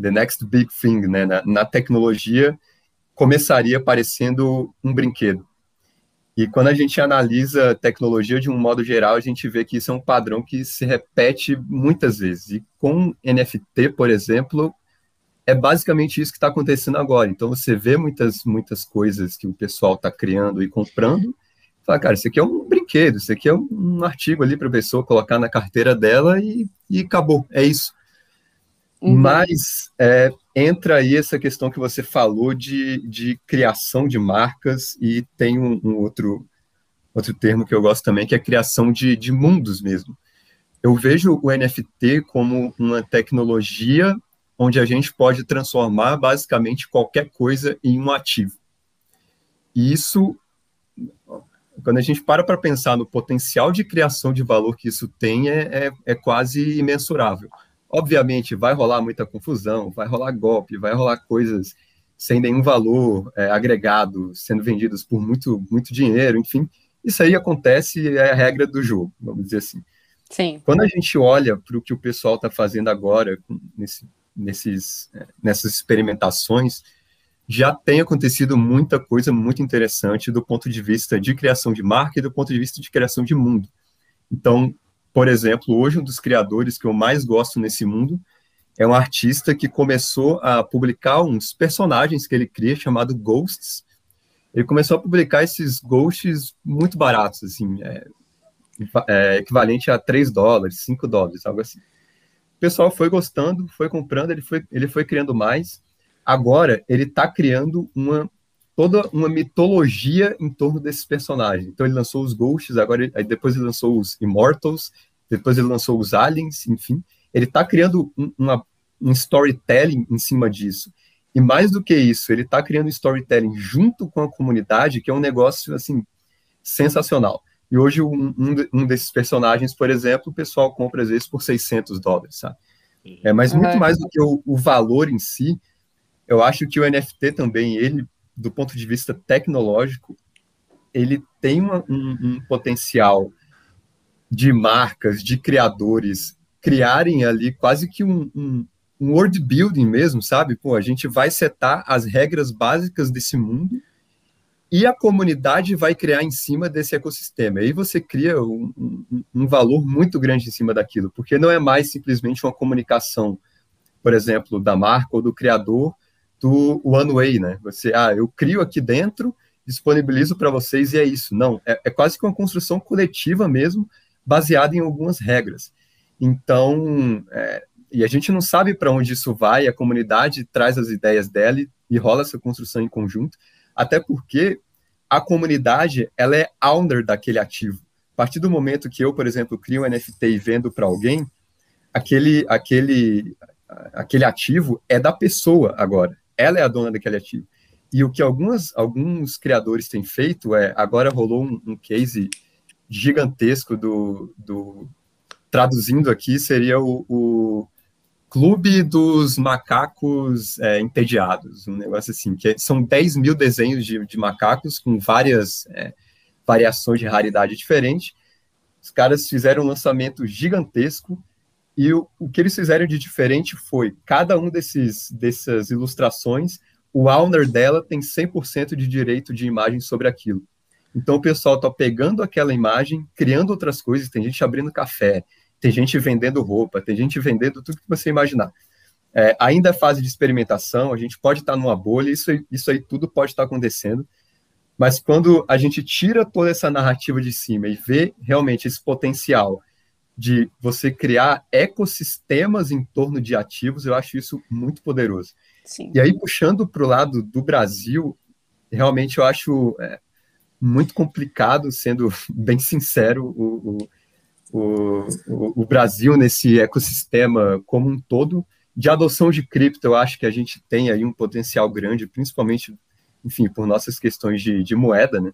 the 0.00 0.10
next 0.10 0.44
big 0.44 0.68
thing, 0.80 1.06
né, 1.06 1.24
na, 1.24 1.42
na 1.46 1.64
tecnologia, 1.64 2.58
começaria 3.14 3.80
parecendo 3.80 4.74
um 4.82 4.92
brinquedo. 4.92 5.46
E 6.36 6.48
quando 6.48 6.68
a 6.68 6.74
gente 6.74 7.00
analisa 7.00 7.74
tecnologia 7.74 8.40
de 8.40 8.50
um 8.50 8.56
modo 8.56 8.82
geral, 8.82 9.14
a 9.14 9.20
gente 9.20 9.48
vê 9.48 9.64
que 9.64 9.76
isso 9.76 9.90
é 9.90 9.94
um 9.94 10.00
padrão 10.00 10.42
que 10.42 10.64
se 10.64 10.84
repete 10.86 11.56
muitas 11.68 12.18
vezes. 12.18 12.50
E 12.50 12.64
com 12.78 13.14
NFT, 13.22 13.90
por 13.94 14.08
exemplo, 14.08 14.74
é 15.46 15.54
basicamente 15.54 16.20
isso 16.20 16.32
que 16.32 16.38
está 16.38 16.46
acontecendo 16.46 16.96
agora. 16.96 17.28
Então 17.28 17.50
você 17.50 17.76
vê 17.76 17.98
muitas, 17.98 18.44
muitas 18.46 18.82
coisas 18.84 19.36
que 19.36 19.46
o 19.46 19.52
pessoal 19.52 19.94
está 19.94 20.10
criando 20.10 20.62
e 20.62 20.68
comprando. 20.68 21.36
Fala, 21.92 22.00
cara, 22.00 22.14
isso 22.14 22.26
aqui 22.28 22.40
é 22.40 22.42
um 22.42 22.66
brinquedo, 22.66 23.18
isso 23.18 23.30
aqui 23.30 23.48
é 23.50 23.54
um, 23.54 24.02
artigo 24.02 24.42
ali 24.42 24.56
para 24.56 24.66
a 24.66 24.70
pessoa 24.70 25.04
colocar 25.04 25.38
na 25.38 25.48
carteira 25.48 25.94
dela 25.94 26.40
e, 26.40 26.66
e 26.88 27.00
acabou. 27.00 27.46
É 27.50 27.62
isso. 27.62 27.92
Uhum. 28.98 29.14
Mas 29.14 29.90
é, 29.98 30.32
entra 30.56 30.96
aí 30.96 31.16
essa 31.16 31.38
questão 31.38 31.70
que 31.70 31.78
você 31.78 32.02
falou 32.02 32.54
de, 32.54 33.06
de 33.06 33.38
criação 33.46 34.08
de 34.08 34.18
marcas 34.18 34.96
e 35.02 35.26
tem 35.36 35.58
um, 35.58 35.80
um, 35.84 35.96
outro, 35.96 36.46
outro 37.12 37.34
termo 37.34 37.66
que 37.66 37.74
eu 37.74 37.82
gosto 37.82 38.02
também, 38.04 38.26
que 38.26 38.34
é 38.34 38.38
criação 38.38 38.90
de, 38.90 39.14
de 39.14 39.30
mundos 39.30 39.82
mesmo. 39.82 40.16
Eu 40.82 40.94
vejo 40.94 41.38
o 41.42 41.50
NFT 41.50 42.22
como 42.22 42.74
uma 42.78 43.02
tecnologia 43.02 44.16
onde 44.56 44.80
a 44.80 44.86
gente 44.86 45.12
pode 45.12 45.44
transformar 45.44 46.16
basicamente 46.16 46.88
qualquer 46.88 47.28
coisa 47.28 47.78
em 47.84 48.00
um 48.00 48.10
ativo. 48.10 48.56
E 49.74 49.92
isso, 49.92 50.36
quando 51.82 51.98
a 51.98 52.02
gente 52.02 52.22
para 52.22 52.44
para 52.44 52.56
pensar 52.56 52.96
no 52.96 53.06
potencial 53.06 53.72
de 53.72 53.84
criação 53.84 54.32
de 54.32 54.42
valor 54.42 54.76
que 54.76 54.88
isso 54.88 55.08
tem, 55.08 55.48
é, 55.48 55.86
é, 55.86 55.92
é 56.06 56.14
quase 56.14 56.78
imensurável. 56.78 57.48
Obviamente, 57.88 58.54
vai 58.54 58.74
rolar 58.74 59.02
muita 59.02 59.26
confusão, 59.26 59.90
vai 59.90 60.06
rolar 60.06 60.32
golpe, 60.32 60.78
vai 60.78 60.94
rolar 60.94 61.18
coisas 61.18 61.74
sem 62.16 62.40
nenhum 62.40 62.62
valor 62.62 63.32
é, 63.36 63.50
agregado, 63.50 64.32
sendo 64.34 64.62
vendidos 64.62 65.02
por 65.02 65.20
muito, 65.20 65.62
muito 65.70 65.92
dinheiro, 65.92 66.38
enfim. 66.38 66.68
Isso 67.04 67.22
aí 67.22 67.34
acontece, 67.34 68.16
é 68.16 68.30
a 68.30 68.34
regra 68.34 68.66
do 68.66 68.82
jogo, 68.82 69.12
vamos 69.20 69.44
dizer 69.44 69.58
assim. 69.58 69.82
Sim. 70.30 70.62
Quando 70.64 70.82
a 70.82 70.86
gente 70.86 71.18
olha 71.18 71.56
para 71.56 71.76
o 71.76 71.82
que 71.82 71.92
o 71.92 71.98
pessoal 71.98 72.36
está 72.36 72.50
fazendo 72.50 72.88
agora, 72.88 73.38
nesse, 73.76 74.08
nesses, 74.34 75.10
é, 75.14 75.26
nessas 75.42 75.74
experimentações, 75.74 76.82
já 77.48 77.74
tem 77.74 78.00
acontecido 78.00 78.56
muita 78.56 78.98
coisa 78.98 79.32
muito 79.32 79.62
interessante 79.62 80.30
do 80.30 80.44
ponto 80.44 80.70
de 80.70 80.80
vista 80.80 81.20
de 81.20 81.34
criação 81.34 81.72
de 81.72 81.82
marca 81.82 82.18
e 82.18 82.22
do 82.22 82.32
ponto 82.32 82.52
de 82.52 82.58
vista 82.58 82.80
de 82.80 82.90
criação 82.90 83.24
de 83.24 83.34
mundo. 83.34 83.68
Então, 84.30 84.74
por 85.12 85.28
exemplo, 85.28 85.76
hoje 85.76 85.98
um 85.98 86.04
dos 86.04 86.18
criadores 86.18 86.78
que 86.78 86.86
eu 86.86 86.92
mais 86.92 87.24
gosto 87.24 87.60
nesse 87.60 87.84
mundo 87.84 88.20
é 88.78 88.86
um 88.86 88.94
artista 88.94 89.54
que 89.54 89.68
começou 89.68 90.40
a 90.42 90.64
publicar 90.64 91.22
uns 91.22 91.52
personagens 91.52 92.26
que 92.26 92.34
ele 92.34 92.46
cria 92.46 92.74
chamado 92.74 93.14
Ghosts. 93.14 93.84
Ele 94.54 94.64
começou 94.64 94.96
a 94.96 95.00
publicar 95.00 95.42
esses 95.42 95.78
Ghosts 95.80 96.54
muito 96.64 96.96
baratos, 96.96 97.42
assim, 97.44 97.82
é, 97.82 98.06
é, 99.08 99.36
equivalente 99.36 99.90
a 99.90 99.98
3 99.98 100.30
dólares, 100.30 100.80
5 100.84 101.06
dólares, 101.06 101.44
algo 101.44 101.60
assim. 101.60 101.78
O 101.78 102.60
pessoal 102.60 102.90
foi 102.90 103.10
gostando, 103.10 103.68
foi 103.68 103.88
comprando, 103.88 104.30
ele 104.30 104.42
foi, 104.42 104.64
ele 104.70 104.88
foi 104.88 105.04
criando 105.04 105.34
mais. 105.34 105.82
Agora, 106.24 106.84
ele 106.88 107.04
está 107.04 107.26
criando 107.28 107.90
uma 107.94 108.30
toda 108.74 109.06
uma 109.12 109.28
mitologia 109.28 110.34
em 110.40 110.48
torno 110.48 110.80
desses 110.80 111.04
personagens. 111.04 111.68
Então 111.68 111.86
ele 111.86 111.94
lançou 111.94 112.24
os 112.24 112.32
Ghosts, 112.32 112.76
agora 112.78 113.10
aí 113.14 113.24
depois 113.24 113.54
ele 113.54 113.64
lançou 113.64 113.98
os 113.98 114.18
Immortals, 114.20 114.90
depois 115.28 115.58
ele 115.58 115.66
lançou 115.66 115.98
os 115.98 116.14
Aliens, 116.14 116.66
enfim. 116.66 117.02
Ele 117.32 117.44
está 117.44 117.64
criando 117.64 118.12
um, 118.16 118.32
uma, 118.38 118.64
um 119.00 119.12
storytelling 119.12 120.06
em 120.10 120.18
cima 120.18 120.48
disso. 120.48 120.92
E 121.34 121.40
mais 121.40 121.70
do 121.70 121.82
que 121.82 121.94
isso, 121.94 122.32
ele 122.32 122.42
está 122.42 122.62
criando 122.62 122.88
storytelling 122.88 123.54
junto 123.56 124.08
com 124.08 124.22
a 124.22 124.30
comunidade, 124.30 125.00
que 125.00 125.10
é 125.10 125.14
um 125.14 125.20
negócio 125.20 125.74
assim 125.74 126.04
sensacional. 126.62 127.42
E 127.70 127.78
hoje 127.78 128.02
um, 128.02 128.34
um, 128.72 128.86
desses 128.86 129.10
personagens, 129.10 129.74
por 129.74 129.88
exemplo, 129.88 130.30
o 130.30 130.34
pessoal 130.34 130.74
compra 130.74 131.02
às 131.02 131.08
vezes 131.08 131.26
por 131.26 131.42
600 131.42 131.98
dólares, 132.00 132.36
sabe? 132.36 132.56
É, 133.24 133.32
mas 133.32 133.52
muito 133.54 133.78
mais 133.78 133.98
do 133.98 134.06
que 134.08 134.20
o, 134.20 134.42
o 134.44 134.56
valor 134.56 135.08
em 135.08 135.18
si, 135.18 135.58
eu 136.32 136.42
acho 136.42 136.66
que 136.66 136.80
o 136.80 136.90
NFT 136.90 137.32
também, 137.32 137.76
ele, 137.76 138.06
do 138.36 138.50
ponto 138.50 138.76
de 138.76 138.86
vista 138.86 139.12
tecnológico, 139.14 140.16
ele 140.94 141.22
tem 141.40 141.60
uma, 141.60 141.84
um, 141.88 142.18
um, 142.22 142.40
potencial 142.48 143.30
de 144.30 144.52
marcas, 144.52 145.22
de 145.22 145.36
criadores 145.36 146.36
criarem 146.60 147.24
ali 147.24 147.52
quase 147.52 147.88
que 147.88 148.02
um, 148.02 148.30
um, 148.34 148.66
um 149.00 149.12
world 149.12 149.38
building 149.40 149.86
mesmo, 149.86 150.22
sabe? 150.22 150.56
Pô, 150.56 150.74
a 150.74 150.80
gente 150.80 151.06
vai 151.06 151.30
setar 151.30 151.84
as 151.86 152.04
regras 152.06 152.50
básicas 152.50 153.10
desse 153.10 153.36
mundo 153.36 153.80
e 154.70 154.86
a 154.86 154.94
comunidade 154.94 155.76
vai 155.76 155.94
criar 155.94 156.22
em 156.22 156.30
cima 156.30 156.66
desse 156.66 156.94
ecossistema. 156.96 157.60
Aí 157.60 157.74
você 157.74 158.00
cria 158.00 158.42
um, 158.42 158.72
um, 158.78 159.24
um, 159.34 159.46
valor 159.46 159.84
muito 159.84 160.18
grande 160.18 160.48
em 160.48 160.52
cima 160.52 160.72
daquilo, 160.72 161.10
porque 161.10 161.36
não 161.36 161.50
é 161.50 161.58
mais 161.58 161.92
simplesmente 161.92 162.42
uma 162.42 162.52
comunicação, 162.52 163.38
por 164.02 164.14
exemplo, 164.14 164.58
da 164.58 164.74
marca 164.74 165.08
ou 165.12 165.20
do 165.20 165.32
criador 165.32 165.94
do 166.42 166.80
One 166.84 167.12
Way, 167.12 167.38
né? 167.38 167.58
Você, 167.62 167.92
ah, 167.94 168.12
eu 168.12 168.26
crio 168.26 168.60
aqui 168.60 168.80
dentro, 168.80 169.34
disponibilizo 169.64 170.36
para 170.36 170.50
vocês 170.50 170.92
e 170.92 170.98
é 170.98 171.04
isso. 171.04 171.36
Não, 171.36 171.62
é, 171.64 171.80
é 171.84 171.90
quase 171.90 172.18
que 172.18 172.26
uma 172.26 172.34
construção 172.34 172.80
coletiva 172.80 173.46
mesmo, 173.46 173.88
baseada 174.26 174.74
em 174.74 174.80
algumas 174.80 175.20
regras. 175.20 175.72
Então, 176.20 177.24
é, 177.30 177.64
e 177.92 178.02
a 178.02 178.08
gente 178.08 178.32
não 178.32 178.40
sabe 178.40 178.74
para 178.74 178.90
onde 178.90 179.12
isso 179.12 179.32
vai, 179.32 179.68
a 179.68 179.72
comunidade 179.72 180.44
traz 180.44 180.76
as 180.76 180.88
ideias 180.88 181.28
dela 181.28 181.60
e, 181.60 181.70
e 181.88 181.96
rola 181.96 182.22
essa 182.22 182.38
construção 182.38 182.82
em 182.82 182.88
conjunto, 182.88 183.38
até 183.74 184.00
porque 184.00 184.60
a 185.08 185.20
comunidade 185.20 186.10
ela 186.16 186.36
é 186.36 186.48
owner 186.62 187.04
daquele 187.04 187.38
ativo. 187.38 187.78
A 188.14 188.16
partir 188.16 188.40
do 188.40 188.50
momento 188.50 188.90
que 188.90 189.04
eu, 189.04 189.14
por 189.14 189.28
exemplo, 189.28 189.56
crio 189.56 189.82
um 189.82 189.88
NFT 189.88 190.26
e 190.26 190.38
vendo 190.38 190.72
para 190.72 190.86
alguém, 190.86 191.24
aquele, 191.94 192.44
aquele, 192.48 193.36
aquele 193.92 194.24
ativo 194.24 194.82
é 194.88 194.98
da 194.98 195.12
pessoa 195.12 195.74
agora 195.78 196.20
ela 196.42 196.58
é 196.58 196.62
a 196.62 196.68
dona 196.68 196.90
daquele 196.90 197.16
ativo. 197.16 197.46
E 197.92 198.02
o 198.02 198.10
que 198.10 198.22
algumas, 198.22 198.74
alguns 198.76 199.36
criadores 199.36 199.88
têm 199.88 200.02
feito 200.02 200.54
é, 200.54 200.72
agora 200.76 201.10
rolou 201.10 201.44
um, 201.44 201.60
um 201.66 201.76
case 201.76 202.30
gigantesco 202.88 203.76
do, 203.76 204.34
do, 204.36 204.88
traduzindo 205.50 206.10
aqui, 206.10 206.38
seria 206.38 206.80
o, 206.80 207.04
o 207.08 207.68
Clube 208.32 208.82
dos 208.82 209.36
Macacos 209.36 210.58
é, 210.58 210.80
Entediados, 210.80 211.68
um 211.68 211.76
negócio 211.76 212.12
assim, 212.12 212.34
que 212.34 212.54
são 212.58 212.82
10 212.82 213.16
mil 213.16 213.34
desenhos 213.34 213.84
de, 213.84 214.06
de 214.06 214.16
macacos 214.16 214.78
com 214.78 214.98
várias 214.98 215.66
é, 215.66 215.92
variações 216.46 216.98
de 216.98 217.06
raridade 217.06 217.54
diferente. 217.54 218.14
Os 218.82 218.90
caras 218.90 219.28
fizeram 219.28 219.62
um 219.62 219.66
lançamento 219.66 220.26
gigantesco 220.26 221.22
e 221.76 221.92
o, 221.92 222.06
o 222.18 222.28
que 222.28 222.40
eles 222.40 222.54
fizeram 222.54 222.86
de 222.86 222.98
diferente 222.98 223.56
foi, 223.56 223.96
cada 224.04 224.38
um 224.38 224.50
desses 224.50 225.10
dessas 225.10 225.70
ilustrações, 225.70 226.58
o 226.92 227.08
owner 227.08 227.48
dela 227.50 227.82
tem 227.82 228.00
100% 228.00 228.76
de 228.76 228.86
direito 228.86 229.32
de 229.32 229.46
imagem 229.46 229.80
sobre 229.80 230.06
aquilo. 230.06 230.42
Então 230.94 231.14
o 231.14 231.20
pessoal 231.20 231.56
está 231.56 231.70
pegando 231.70 232.22
aquela 232.22 232.52
imagem, 232.52 233.06
criando 233.14 233.50
outras 233.50 233.80
coisas, 233.80 234.10
tem 234.10 234.22
gente 234.22 234.44
abrindo 234.44 234.70
café, 234.70 235.24
tem 235.58 235.70
gente 235.70 235.98
vendendo 235.98 236.42
roupa, 236.42 236.82
tem 236.82 236.94
gente 236.94 237.18
vendendo 237.18 237.62
tudo 237.62 237.78
que 237.78 237.88
você 237.88 238.10
imaginar. 238.10 238.52
É, 239.14 239.36
ainda 239.40 239.70
é 239.70 239.72
fase 239.72 240.02
de 240.02 240.08
experimentação, 240.08 240.92
a 240.92 240.96
gente 240.96 241.18
pode 241.18 241.40
estar 241.40 241.52
tá 241.52 241.58
numa 241.58 241.76
bolha, 241.76 242.10
isso, 242.10 242.30
isso 242.50 242.70
aí 242.70 242.80
tudo 242.80 243.08
pode 243.08 243.32
estar 243.32 243.42
tá 243.42 243.46
acontecendo, 243.46 244.06
mas 244.76 245.00
quando 245.00 245.44
a 245.48 245.56
gente 245.56 245.82
tira 245.82 246.24
toda 246.24 246.50
essa 246.50 246.70
narrativa 246.70 247.20
de 247.20 247.32
cima 247.32 247.68
e 247.68 247.74
vê 247.74 248.14
realmente 248.20 248.66
esse 248.66 248.82
potencial 248.82 249.62
de 250.16 250.50
você 250.60 250.90
criar 250.90 251.44
ecossistemas 251.50 252.70
em 252.70 252.84
torno 252.84 253.20
de 253.20 253.34
ativos, 253.34 253.86
eu 253.86 253.94
acho 253.94 254.18
isso 254.18 254.42
muito 254.50 254.82
poderoso. 254.82 255.34
Sim. 255.64 255.90
E 255.94 256.00
aí, 256.00 256.16
puxando 256.16 256.66
para 256.66 256.84
o 256.84 256.88
lado 256.88 257.22
do 257.22 257.42
Brasil, 257.42 258.16
realmente 258.70 259.18
eu 259.18 259.24
acho 259.24 259.76
é, 259.80 260.00
muito 260.60 260.94
complicado, 260.94 261.70
sendo 261.72 262.08
bem 262.28 262.58
sincero, 262.58 263.24
o, 263.24 263.88
o, 264.52 265.08
o, 265.26 265.62
o, 265.62 265.66
Brasil 265.66 266.16
nesse 266.16 266.60
ecossistema 266.60 267.62
como 267.66 267.88
um 267.88 267.98
todo. 267.98 268.46
De 268.74 268.88
adoção 268.88 269.30
de 269.30 269.46
cripto, 269.46 269.86
eu 269.86 269.94
acho 269.94 270.18
que 270.18 270.24
a 270.24 270.30
gente 270.30 270.62
tem 270.68 270.90
aí 270.90 271.04
um 271.04 271.12
potencial 271.12 271.68
grande, 271.70 272.06
principalmente, 272.06 272.74
enfim, 273.24 273.48
por 273.48 273.66
nossas 273.66 273.98
questões 273.98 274.40
de, 274.40 274.62
de 274.62 274.74
moeda, 274.74 275.20
né? 275.20 275.32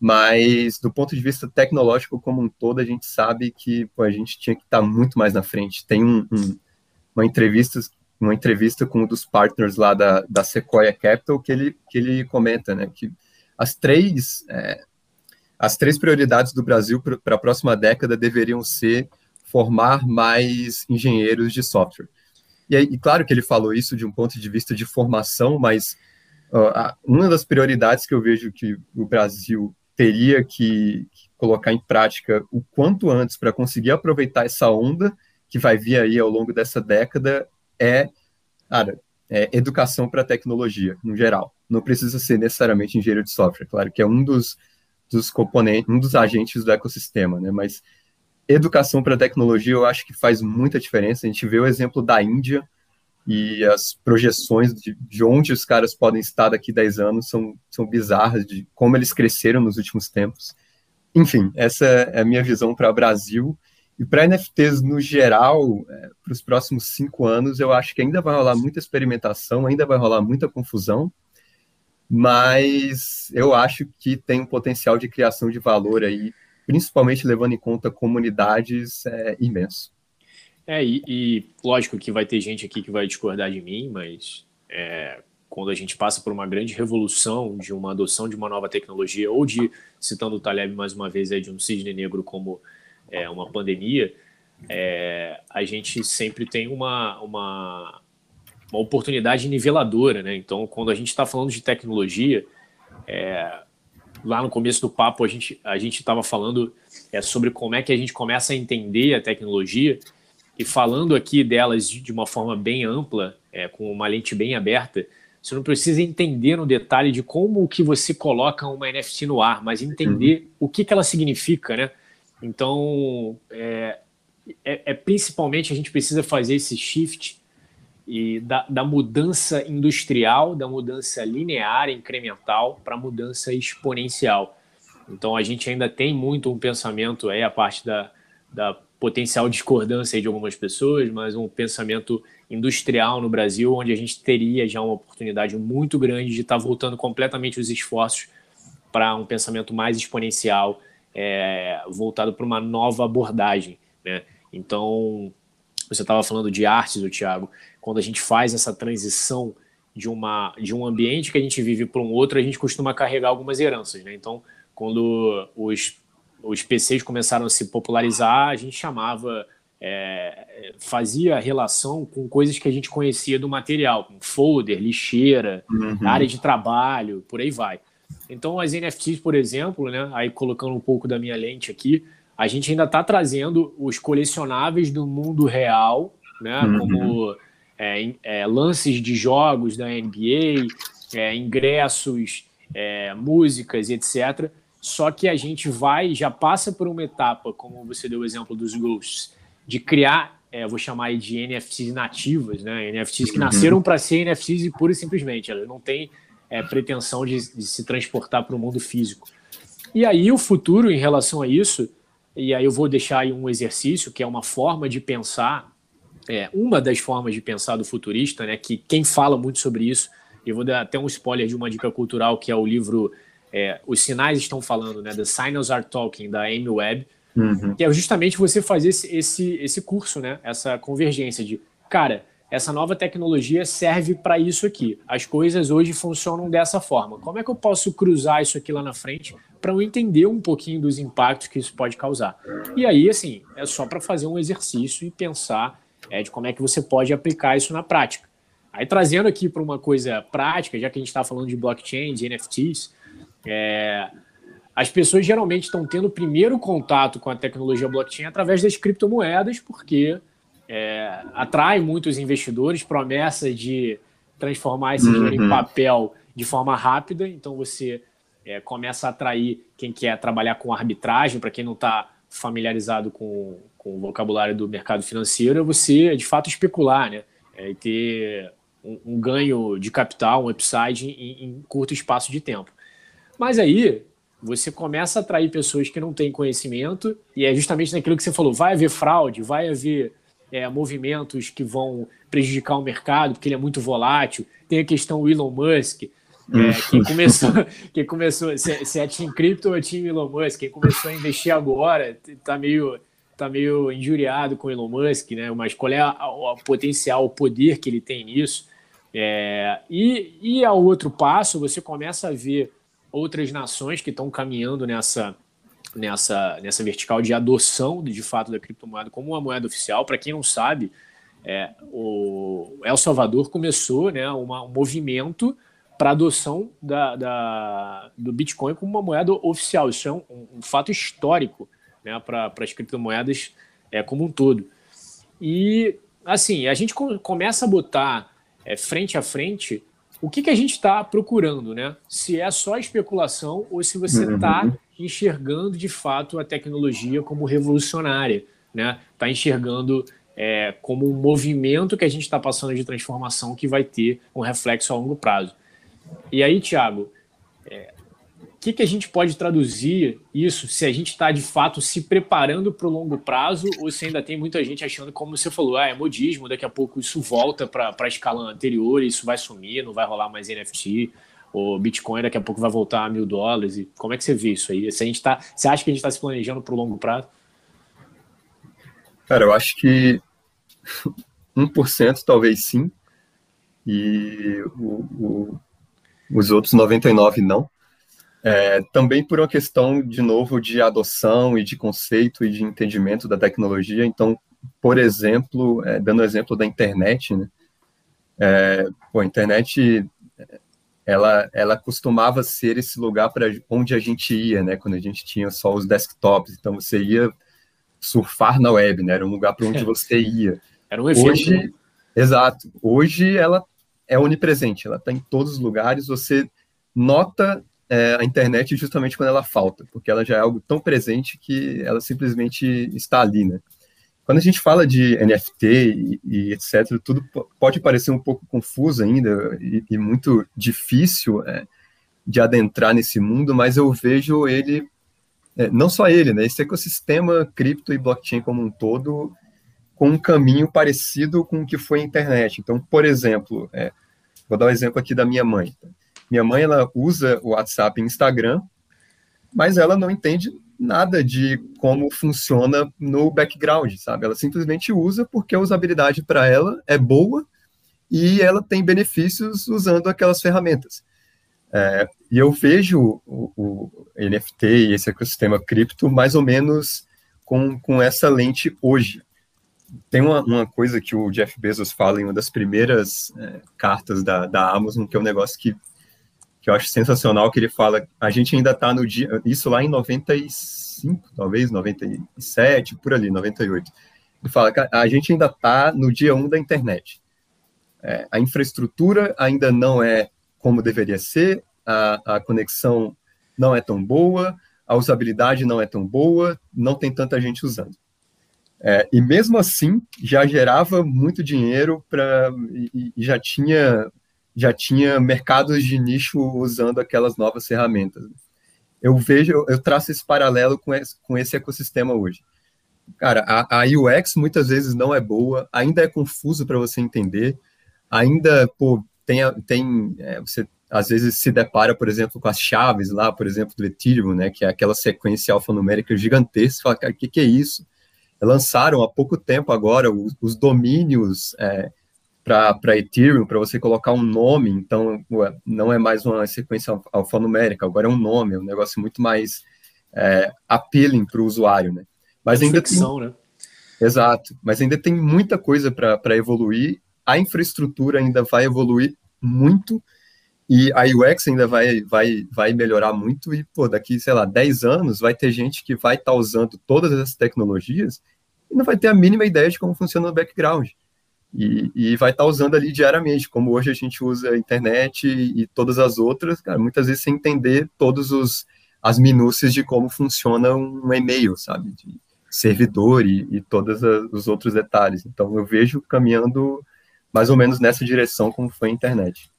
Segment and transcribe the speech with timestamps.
[0.00, 4.10] Mas do ponto de vista tecnológico como um todo, a gente sabe que pô, a
[4.10, 5.86] gente tinha que estar muito mais na frente.
[5.86, 6.58] Tem um, um,
[7.14, 7.80] uma entrevista
[8.20, 12.24] uma entrevista com um dos partners lá da, da Sequoia Capital que ele, que ele
[12.24, 13.12] comenta né, que
[13.56, 14.80] as três, é,
[15.58, 19.08] as três prioridades do Brasil para a próxima década deveriam ser
[19.44, 22.08] formar mais engenheiros de software.
[22.68, 25.96] E, e claro que ele falou isso de um ponto de vista de formação, mas
[26.52, 32.44] uh, uma das prioridades que eu vejo que o Brasil teria que, colocar em prática
[32.52, 35.12] o quanto antes para conseguir aproveitar essa onda
[35.48, 37.48] que vai vir aí ao longo dessa década
[37.80, 38.08] é,
[38.70, 41.52] cara, é educação para tecnologia, no geral.
[41.68, 44.56] Não precisa ser necessariamente engenheiro de software, claro que é um dos,
[45.10, 47.50] dos componentes, um dos agentes do ecossistema, né?
[47.50, 47.82] Mas
[48.46, 51.26] educação para tecnologia eu acho que faz muita diferença.
[51.26, 52.62] A gente vê o exemplo da Índia,
[53.30, 57.86] e as projeções de, de, onde os caras podem estar daqui 10 anos são, são
[57.86, 60.56] bizarras, de como eles cresceram nos últimos tempos.
[61.14, 63.54] Enfim, essa é a minha visão para o Brasil.
[63.98, 68.22] E para NFTs no geral, é, para os próximos cinco anos, eu acho que ainda
[68.22, 71.12] vai rolar muita experimentação, ainda vai rolar muita confusão,
[72.08, 76.32] mas eu acho que tem um potencial de criação de valor aí,
[76.66, 79.92] principalmente levando em conta comunidades, é, imenso.
[80.68, 84.44] É, e, e, lógico que vai ter gente aqui que vai discordar de mim, mas
[84.68, 88.68] é, quando a gente passa por uma grande revolução de uma adoção de uma nova
[88.68, 92.60] tecnologia, ou de, citando o Taleb mais uma vez, aí, de um cisne negro como
[93.10, 94.14] é, uma pandemia,
[94.68, 98.02] é, a gente sempre tem uma, uma,
[98.70, 100.36] uma oportunidade niveladora, né?
[100.36, 102.44] Então, quando a gente está falando de tecnologia,
[103.06, 103.62] é,
[104.22, 106.74] lá no começo do papo a gente a gente estava falando
[107.10, 109.98] é, sobre como é que a gente começa a entender a tecnologia
[110.58, 115.06] e falando aqui delas de uma forma bem ampla, é, com uma lente bem aberta,
[115.40, 119.40] você não precisa entender no detalhe de como o que você coloca uma NFT no
[119.40, 120.66] ar, mas entender uhum.
[120.66, 121.90] o que, que ela significa, né?
[122.42, 123.98] Então, é,
[124.64, 127.38] é, é, principalmente a gente precisa fazer esse shift
[128.06, 134.58] e da, da mudança industrial, da mudança linear, incremental, para a mudança exponencial.
[135.08, 138.10] Então a gente ainda tem muito um pensamento aí, a parte da,
[138.52, 144.20] da potencial discordância de algumas pessoas, mas um pensamento industrial no Brasil, onde a gente
[144.22, 148.28] teria já uma oportunidade muito grande de estar tá voltando completamente os esforços
[148.90, 150.80] para um pensamento mais exponencial,
[151.14, 153.78] é, voltado para uma nova abordagem.
[154.04, 154.22] Né?
[154.52, 155.32] Então,
[155.88, 159.54] você estava falando de artes, o Thiago, quando a gente faz essa transição
[159.94, 162.92] de, uma, de um ambiente que a gente vive para um outro, a gente costuma
[162.92, 164.02] carregar algumas heranças.
[164.02, 164.14] Né?
[164.14, 164.42] Então,
[164.74, 165.96] quando os,
[166.42, 169.46] os PCs começaram a se popularizar, a gente chamava,
[169.80, 175.98] é, fazia relação com coisas que a gente conhecia do material, como folder, lixeira, uhum.
[176.06, 177.80] área de trabalho, por aí vai.
[178.28, 182.04] Então, as NFTs, por exemplo, né, aí colocando um pouco da minha lente aqui,
[182.36, 186.78] a gente ainda está trazendo os colecionáveis do mundo real, né, uhum.
[186.78, 187.36] como
[187.78, 190.66] é, é, lances de jogos da NBA,
[191.14, 194.50] é, ingressos, é, músicas, etc.
[194.80, 198.54] Só que a gente vai, já passa por uma etapa, como você deu o exemplo
[198.54, 199.34] dos Ghosts,
[199.66, 202.90] de criar, é, vou chamar de NFTs nativas, né?
[202.92, 203.44] NFTs que uhum.
[203.44, 206.10] nasceram para ser NFTs e pura e simplesmente, elas não têm
[206.48, 209.28] é, pretensão de, de se transportar para o mundo físico.
[209.94, 211.88] E aí o futuro em relação a isso,
[212.36, 215.72] e aí eu vou deixar aí um exercício que é uma forma de pensar
[216.28, 220.10] é, uma das formas de pensar do futurista, né, que quem fala muito sobre isso,
[220.46, 223.10] eu vou dar até um spoiler de uma dica cultural, que é o livro
[223.52, 227.74] é, Os Sinais Estão Falando, né, The Signals Are Talking, da Amy Webb, uhum.
[227.74, 232.72] que é justamente você fazer esse, esse, esse curso, né, essa convergência de, cara, essa
[232.72, 234.98] nova tecnologia serve para isso aqui.
[235.06, 237.18] As coisas hoje funcionam dessa forma.
[237.18, 240.40] Como é que eu posso cruzar isso aqui lá na frente para eu entender um
[240.40, 242.38] pouquinho dos impactos que isso pode causar?
[242.74, 245.78] E aí, assim, é só para fazer um exercício e pensar
[246.10, 248.26] é, de como é que você pode aplicar isso na prática.
[248.72, 252.14] Aí trazendo aqui para uma coisa prática, já que a gente está falando de blockchain,
[252.14, 252.94] de NFTs,
[253.46, 254.10] é,
[254.74, 259.58] as pessoas geralmente estão tendo o primeiro contato com a tecnologia blockchain através das criptomoedas,
[259.58, 260.20] porque
[260.68, 263.98] é, atrai muitos investidores, promessa de
[264.38, 265.48] transformar esse dinheiro em uhum.
[265.48, 268.02] papel de forma rápida, então você
[268.44, 273.58] é, começa a atrair quem quer trabalhar com arbitragem, para quem não está familiarizado com,
[273.76, 277.24] com o vocabulário do mercado financeiro, é você, de fato, especular, né?
[277.56, 278.52] É, e ter
[278.84, 282.70] um, um, ganho de capital, um upside em, em curto espaço de tempo.
[283.38, 284.02] Mas aí,
[284.42, 288.32] você começa a atrair pessoas que não têm conhecimento, e é justamente naquilo que você
[288.32, 290.12] falou: vai haver fraude, vai haver
[290.50, 294.46] é, movimentos que vão prejudicar o mercado, porque ele é muito volátil.
[294.68, 297.50] Tem a questão do Elon Musk, é, quem começou,
[297.92, 301.14] quem começou se, se é Team Crypto ou é Team Elon Musk, quem começou a
[301.14, 302.98] investir agora está meio
[303.36, 305.50] tá meio injuriado com Elon Musk, né?
[305.52, 308.66] Mas qual é o potencial, o poder que ele tem nisso?
[309.14, 312.72] É, e, e ao outro passo, você começa a ver
[313.10, 315.34] outras nações que estão caminhando nessa,
[315.94, 320.04] nessa, nessa vertical de adoção de fato da criptomoeda como uma moeda oficial.
[320.04, 320.92] Para quem não sabe,
[321.44, 325.56] é, o El Salvador começou né, uma, um movimento
[325.98, 329.88] para adoção da, da, do Bitcoin como uma moeda oficial.
[329.88, 330.22] Isso é um,
[330.56, 331.68] um fato histórico
[332.04, 333.52] né, para as criptomoedas
[333.90, 334.68] é, como um todo.
[335.40, 338.32] E, assim, a gente começa a botar
[338.64, 339.82] é, frente a frente
[340.20, 341.96] o que, que a gente está procurando, né?
[342.08, 344.72] Se é só especulação ou se você está uhum.
[344.98, 348.44] enxergando de fato a tecnologia como revolucionária,
[348.74, 348.98] né?
[349.12, 350.04] Está enxergando
[350.36, 354.40] é, como um movimento que a gente está passando de transformação que vai ter um
[354.40, 355.54] reflexo a longo prazo.
[356.32, 357.12] E aí, Thiago,
[358.68, 362.72] que, que a gente pode traduzir isso se a gente está de fato se preparando
[362.72, 365.86] para o longo prazo ou se ainda tem muita gente achando, como você falou, ah,
[365.86, 369.92] é modismo, daqui a pouco isso volta para a escala anterior, isso vai sumir, não
[369.92, 371.10] vai rolar mais NFT,
[371.52, 373.78] o Bitcoin daqui a pouco vai voltar a mil dólares.
[373.78, 374.92] E como é que você vê isso aí?
[374.92, 376.98] Se a gente tá, você acha que a gente está se planejando para o longo
[376.98, 377.28] prazo?
[379.26, 380.20] Cara, eu acho que
[381.56, 382.90] 1% talvez sim,
[383.86, 384.84] e o,
[385.18, 385.60] o,
[386.30, 387.70] os outros 99% não.
[388.42, 393.26] É, também por uma questão, de novo, de adoção e de conceito e de entendimento
[393.26, 394.04] da tecnologia.
[394.04, 394.38] Então,
[394.80, 397.48] por exemplo, é, dando o exemplo da internet, né?
[398.40, 400.08] É, pô, a internet,
[401.04, 404.76] ela, ela costumava ser esse lugar para onde a gente ia, né?
[404.76, 406.56] Quando a gente tinha só os desktops.
[406.58, 407.32] Então, você ia
[408.00, 409.14] surfar na web, né?
[409.14, 410.60] Era um lugar para onde você ia.
[410.88, 411.28] Era um evento.
[411.28, 411.70] Hoje, né?
[412.14, 412.70] exato.
[412.80, 413.64] Hoje, ela
[414.06, 414.86] é onipresente.
[414.86, 416.06] Ela está em todos os lugares.
[416.06, 416.48] Você
[416.94, 421.38] nota é, a internet justamente quando ela falta, porque ela já é algo tão presente
[421.38, 423.60] que ela simplesmente está ali, né?
[424.28, 427.24] quando a gente fala de NFT e, e, etc, tudo
[427.58, 431.66] pode parecer um pouco confuso ainda e, e muito difícil é,
[432.26, 434.86] de adentrar nesse mundo, mas eu vejo ele,
[435.56, 439.32] é, não só ele, né, esse ecossistema cripto e blockchain como um todo,
[439.94, 442.60] com um caminho parecido com o que foi a internet.
[442.60, 443.92] Então, por exemplo, é,
[444.46, 445.74] vou dar um exemplo aqui da minha mãe.
[446.30, 448.60] Minha mãe ela usa o WhatsApp e Instagram,
[449.54, 454.26] mas ela não entende nada de como funciona no background, sabe?
[454.26, 457.44] Ela simplesmente usa porque a usabilidade para ela é boa
[458.10, 461.02] e ela tem benefícios usando aquelas ferramentas.
[461.70, 467.06] É, e eu vejo o, o, NFT e esse ecossistema cripto mais ou menos
[467.44, 469.22] com, com essa lente hoje.
[470.10, 474.22] Tem uma, uma coisa que o Jeff Bezos fala em uma das primeiras é, cartas
[474.22, 475.74] da, da Amazon, que é um negócio que
[476.68, 479.82] que eu acho sensacional, que ele fala, a gente ainda está no dia, isso lá
[479.82, 483.90] em 95, talvez, 97, por ali, 98.
[484.42, 487.22] Ele fala a gente ainda está no dia 1 da internet.
[488.02, 493.16] É, a infraestrutura ainda não é como deveria ser, a, a conexão
[493.58, 494.54] não é tão boa,
[494.86, 497.96] a usabilidade não é tão boa, não tem tanta gente usando.
[498.78, 504.12] É, e mesmo assim, já gerava muito dinheiro para e, e, já tinha
[504.58, 508.24] já tinha mercados de nicho usando aquelas novas ferramentas.
[509.00, 512.42] Eu vejo, eu traço esse paralelo com esse, com esse ecossistema hoje.
[513.16, 517.56] Cara, a, a UX muitas vezes não é boa, ainda é confuso para você entender,
[518.10, 523.10] ainda, pô, tem, tem é, você às vezes se depara, por exemplo, com as chaves
[523.10, 527.16] lá, por exemplo, do Ethereum, né, que é aquela sequência alfanumérica gigantesca, fala, cara, o
[527.16, 527.86] que, que é isso?
[528.42, 531.92] Lançaram há pouco tempo agora os, os domínios é,
[532.48, 535.24] para Ethereum, para você colocar um nome, então
[535.64, 539.62] não é mais uma sequência alfanumérica, agora é um nome, é um negócio muito mais
[540.14, 542.04] é, appealing para o usuário, né?
[542.44, 542.98] Mas ainda tem...
[543.20, 543.34] né?
[544.00, 550.02] Exato, mas ainda tem muita coisa para evoluir, a infraestrutura ainda vai evoluir muito,
[550.70, 554.84] e a UX ainda vai, vai, vai melhorar muito, e pô, daqui, sei lá, 10
[554.84, 558.22] anos vai ter gente que vai estar tá usando todas essas tecnologias
[558.70, 560.90] e não vai ter a mínima ideia de como funciona o background.
[561.54, 565.26] E, e, vai estar tá usando ali diariamente, como hoje a gente usa a internet
[565.26, 568.66] e, e todas as outras, cara, muitas vezes sem entender todos os
[569.02, 572.20] as minúcias de como funciona um e-mail, sabe, de
[572.50, 575.24] servidor e, e todos os outros detalhes.
[575.24, 576.84] Então eu vejo caminhando
[577.32, 579.50] mais ou menos nessa direção como foi a internet.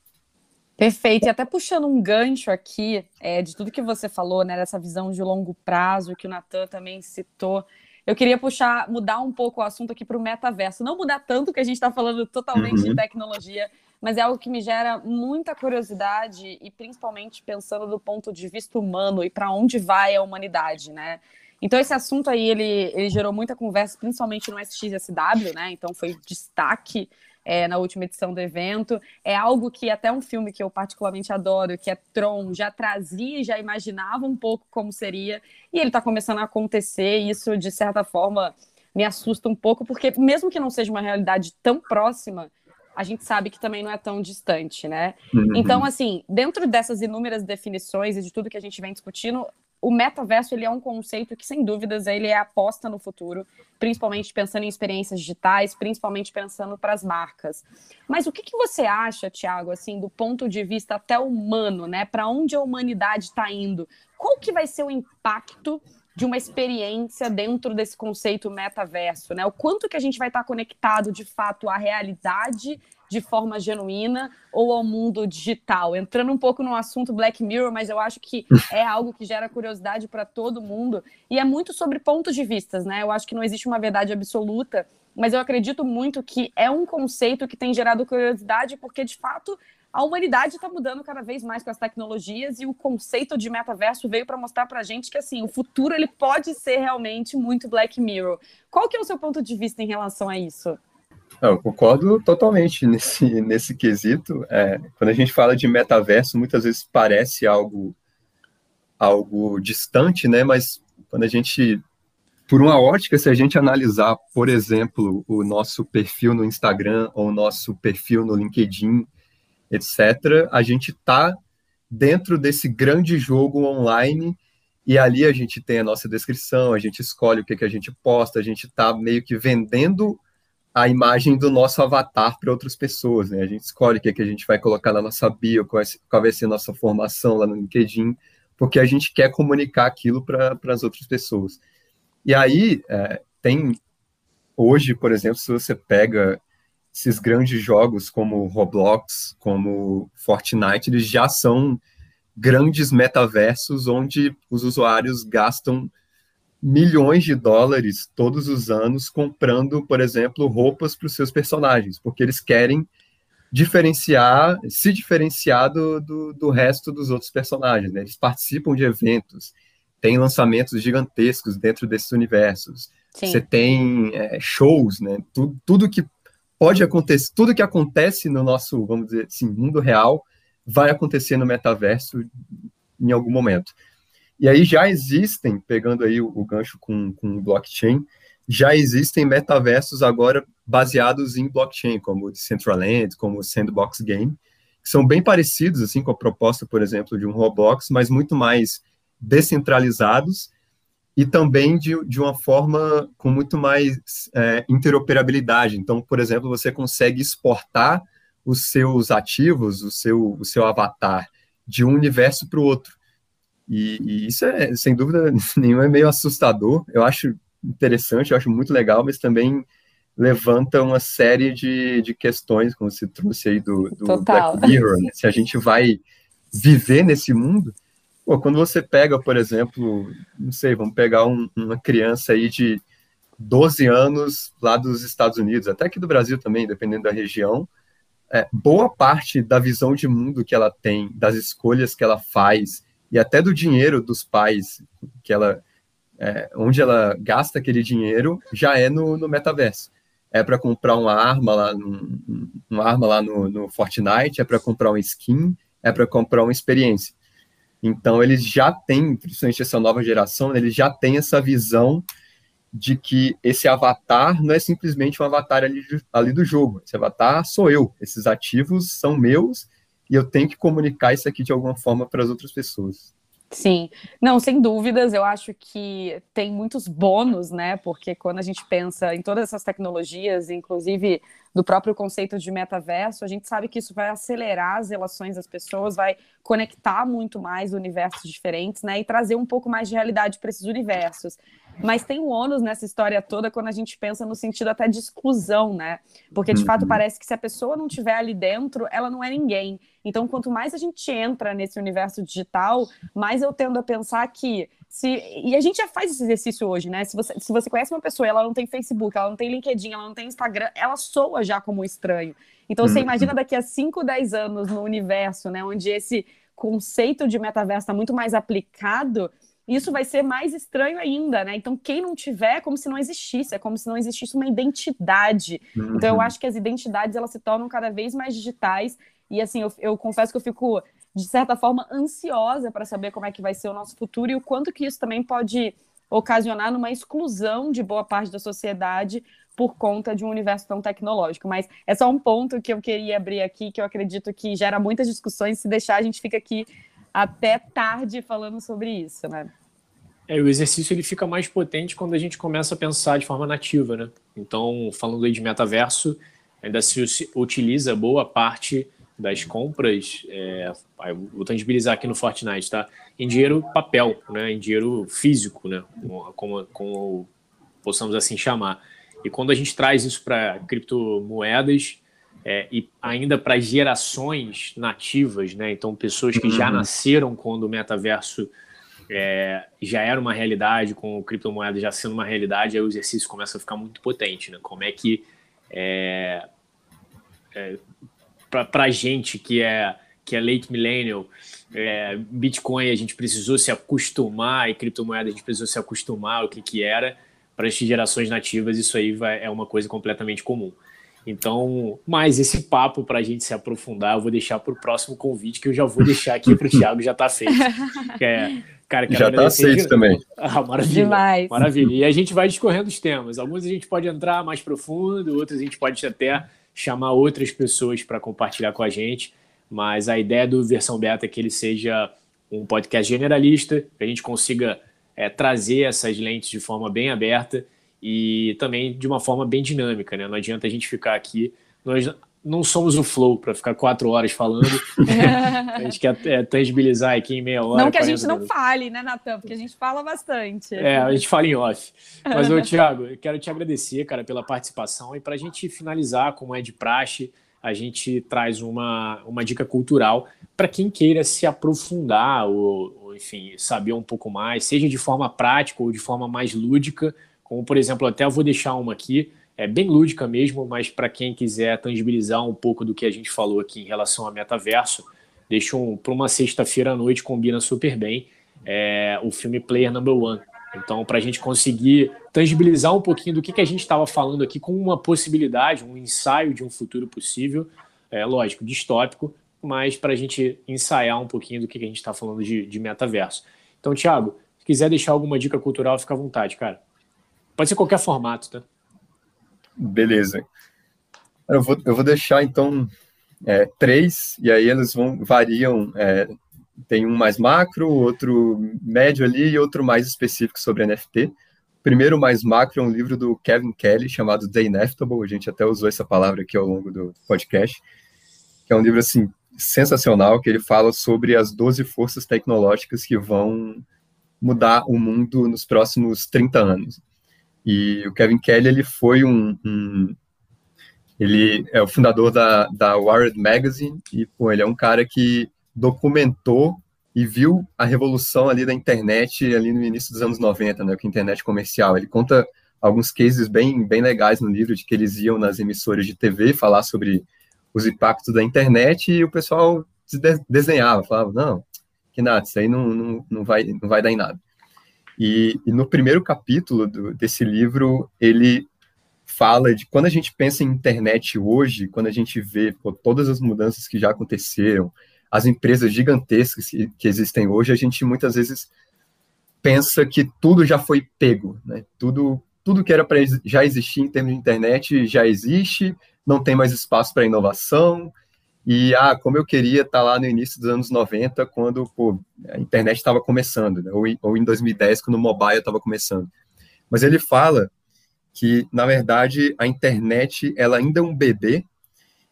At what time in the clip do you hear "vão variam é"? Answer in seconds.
494.93-496.29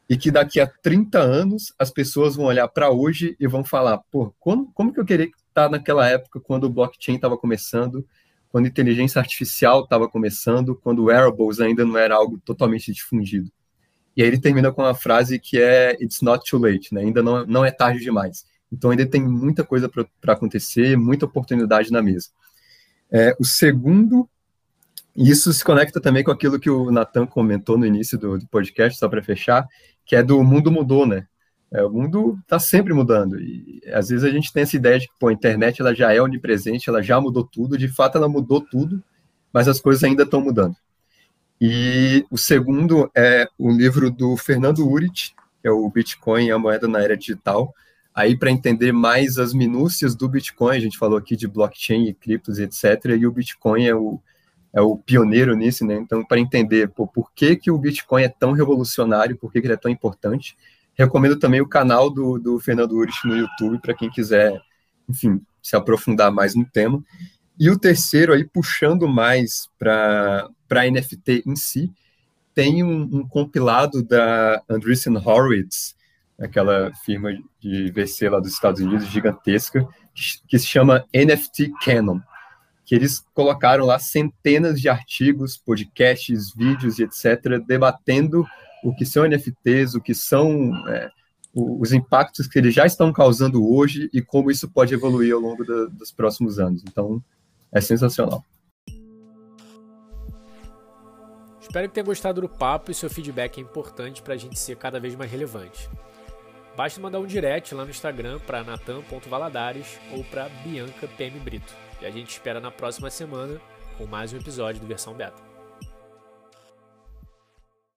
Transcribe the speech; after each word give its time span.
e 0.08 0.16
que 0.16 0.30
daqui 0.30 0.60
a 0.60 0.68
30 0.68 1.18
anos 1.18 1.74
as 1.80 1.90
pessoas 1.90 2.36
vão 2.36 2.46
olhar 2.46 2.68
para 2.68 2.92
hoje 2.92 3.36
e 3.40 3.48
vão 3.48 3.64
falar, 3.64 3.98
pô, 4.12 4.32
como, 4.40 4.72
como 4.74 4.94
que 4.94 5.00
eu 5.00 5.06
queria 5.06 5.26
estar 5.26 5.42
tá 5.54 5.70
naquela 5.70 6.08
época 6.08 6.40
quando 6.40 6.66
o 6.66 6.70
blockchain 6.70 7.16
estava 7.16 7.36
começando, 7.36 8.06
quando 8.48 8.66
a 8.66 8.70
inteligência 8.70 9.18
artificial 9.18 9.86
estava 9.86 10.08
começando, 10.08 10.76
quando 10.76 11.06
wearables 11.06 11.60
ainda 11.60 11.84
não 11.84 11.98
era 11.98 12.14
algo 12.14 12.40
totalmente 12.46 12.94
difundido. 12.94 13.52
E 14.18 14.24
aí 14.24 14.28
ele 14.28 14.40
termina 14.40 14.72
com 14.72 14.82
uma 14.82 14.96
frase 14.96 15.38
que 15.38 15.62
é 15.62 15.96
It's 16.02 16.22
not 16.22 16.44
too 16.50 16.60
late, 16.60 16.92
né? 16.92 17.02
Ainda 17.02 17.22
não, 17.22 17.46
não 17.46 17.64
é 17.64 17.70
tarde 17.70 18.00
demais. 18.00 18.44
Então 18.72 18.90
ainda 18.90 19.06
tem 19.06 19.22
muita 19.22 19.64
coisa 19.64 19.88
para 19.88 20.34
acontecer, 20.34 20.98
muita 20.98 21.26
oportunidade 21.26 21.92
na 21.92 22.02
mesa. 22.02 22.30
É, 23.12 23.36
o 23.40 23.46
segundo, 23.46 24.28
e 25.16 25.30
isso 25.30 25.54
se 25.54 25.64
conecta 25.64 26.02
também 26.02 26.24
com 26.24 26.32
aquilo 26.32 26.60
que 26.60 26.70
o 26.70 26.90
Nathan 26.90 27.28
comentou 27.28 27.78
no 27.78 27.86
início 27.86 28.18
do, 28.18 28.40
do 28.40 28.48
podcast, 28.48 28.98
só 28.98 29.08
para 29.08 29.24
fechar, 29.24 29.68
que 30.04 30.16
é 30.16 30.24
do 30.24 30.44
mundo 30.44 30.72
mudou, 30.72 31.06
né? 31.06 31.28
É, 31.72 31.84
o 31.84 31.90
mundo 31.92 32.40
está 32.42 32.58
sempre 32.58 32.94
mudando 32.94 33.40
e 33.40 33.82
às 33.92 34.08
vezes 34.08 34.24
a 34.24 34.32
gente 34.32 34.54
tem 34.54 34.64
essa 34.64 34.78
ideia 34.78 34.98
de 34.98 35.06
que 35.06 35.14
pô, 35.20 35.28
a 35.28 35.34
internet 35.34 35.82
ela 35.82 35.94
já 35.94 36.14
é 36.14 36.22
onipresente, 36.22 36.90
ela 36.90 37.04
já 37.04 37.20
mudou 37.20 37.44
tudo, 37.44 37.78
de 37.78 37.90
fato 37.90 38.18
ela 38.18 38.30
mudou 38.30 38.62
tudo, 38.62 39.04
mas 39.52 39.68
as 39.68 39.80
coisas 39.80 40.02
ainda 40.04 40.24
estão 40.24 40.40
mudando. 40.40 40.76
E 41.60 42.26
o 42.30 42.38
segundo 42.38 43.10
é 43.16 43.48
o 43.58 43.72
livro 43.72 44.12
do 44.12 44.38
Fernando 44.38 44.88
Urit, 44.88 45.36
que 45.62 45.68
é 45.68 45.72
o 45.72 45.90
Bitcoin 45.90 46.46
e 46.46 46.52
a 46.52 46.60
moeda 46.60 46.88
na 46.88 47.02
era 47.02 47.18
digital. 47.18 47.74
Aí, 48.14 48.38
para 48.38 48.52
entender 48.52 48.92
mais 48.92 49.38
as 49.38 49.54
minúcias 49.54 50.16
do 50.16 50.28
Bitcoin, 50.28 50.76
a 50.76 50.80
gente 50.80 50.98
falou 50.98 51.18
aqui 51.18 51.36
de 51.36 51.48
blockchain 51.48 52.08
e 52.08 52.14
criptos, 52.14 52.60
etc. 52.60 53.06
E 53.20 53.28
o 53.28 53.32
Bitcoin 53.32 53.86
é 53.86 53.96
o, 53.96 54.20
é 54.74 54.82
o 54.82 54.98
pioneiro 54.98 55.56
nisso, 55.56 55.86
né? 55.86 55.96
Então, 55.96 56.24
para 56.24 56.40
entender 56.40 56.90
pô, 56.90 57.08
por 57.08 57.32
que, 57.34 57.56
que 57.56 57.72
o 57.72 57.78
Bitcoin 57.78 58.24
é 58.24 58.30
tão 58.30 58.52
revolucionário, 58.52 59.38
por 59.38 59.52
que, 59.52 59.62
que 59.62 59.68
ele 59.68 59.74
é 59.74 59.78
tão 59.78 59.92
importante, 59.92 60.58
recomendo 60.96 61.38
também 61.38 61.62
o 61.62 61.68
canal 61.68 62.10
do, 62.10 62.40
do 62.40 62.60
Fernando 62.60 62.94
Urich 62.94 63.26
no 63.26 63.38
YouTube, 63.38 63.80
para 63.80 63.94
quem 63.94 64.10
quiser, 64.10 64.60
enfim, 65.08 65.42
se 65.62 65.76
aprofundar 65.76 66.32
mais 66.32 66.56
no 66.56 66.66
tema. 66.66 67.04
E 67.60 67.70
o 67.70 67.80
terceiro, 67.80 68.34
aí, 68.34 68.44
puxando 68.44 69.08
mais 69.08 69.68
para 69.80 70.48
a 70.70 70.92
NFT 70.92 71.44
em 71.46 71.56
si, 71.56 71.92
tem 72.54 72.84
um, 72.84 73.02
um, 73.02 73.28
compilado 73.28 74.04
da 74.04 74.62
Andreessen 74.70 75.18
Horowitz, 75.18 75.96
aquela 76.40 76.92
firma 77.04 77.32
de 77.60 77.92
VC 77.92 78.30
lá 78.30 78.40
dos 78.40 78.54
Estados 78.54 78.82
Unidos, 78.82 79.08
gigantesca, 79.08 79.88
que, 80.48 80.58
se 80.58 80.66
chama 80.66 81.06
NFT 81.14 81.72
Canon, 81.84 82.20
que 82.86 82.96
eles 82.96 83.24
colocaram 83.34 83.86
lá 83.86 84.00
centenas 84.00 84.80
de 84.80 84.90
artigos, 84.90 85.58
podcasts, 85.58 86.54
vídeos 86.56 87.00
e 87.00 87.04
etc., 87.04 87.60
debatendo 87.66 88.46
o 88.84 88.94
que 88.94 89.06
são 89.06 89.26
NFTs, 89.28 89.96
o 89.96 90.02
que 90.02 90.14
são 90.14 90.72
é, 90.88 91.10
os 91.54 91.92
impactos 91.92 92.48
que 92.48 92.60
eles 92.60 92.74
já 92.74 92.86
estão 92.86 93.12
causando 93.12 93.68
hoje 93.68 94.10
e 94.14 94.22
como 94.22 94.52
isso 94.52 94.70
pode 94.70 94.94
evoluir 94.94 95.34
ao 95.34 95.40
longo 95.40 95.66
da, 95.66 95.86
dos 95.86 96.12
próximos 96.12 96.60
anos. 96.60 96.84
Então, 96.88 97.24
é 97.74 97.82
sensacional. 97.82 98.44
Espero 101.60 101.90
que 101.90 101.96
tenha 101.96 102.06
gostado 102.06 102.42
do 102.42 102.50
papo 102.50 102.92
e 102.92 102.94
seu 102.94 103.10
feedback 103.10 103.58
é 103.58 103.62
importante 103.62 104.22
para 104.22 104.34
a 104.34 104.38
gente 104.38 104.58
ser 104.58 104.78
cada 104.78 105.00
vez 105.00 105.16
mais 105.16 105.30
relevante. 105.30 105.90
Basta 106.78 107.02
mandar 107.02 107.20
um 107.20 107.26
direct 107.26 107.74
lá 107.76 107.84
no 107.84 107.90
Instagram 107.90 108.40
para 108.40 108.64
natan.valadares 108.64 110.00
ou 110.12 110.24
para 110.24 110.48
Bianca 110.64 111.08
PM 111.18 111.40
Brito. 111.40 111.74
E 112.00 112.06
a 112.06 112.12
gente 112.12 112.30
espera 112.30 112.60
na 112.60 112.72
próxima 112.72 113.10
semana 113.10 113.60
com 113.98 114.06
mais 114.06 114.32
um 114.32 114.38
episódio 114.38 114.80
do 114.80 114.88
Versão 114.88 115.14
Beta. 115.14 115.47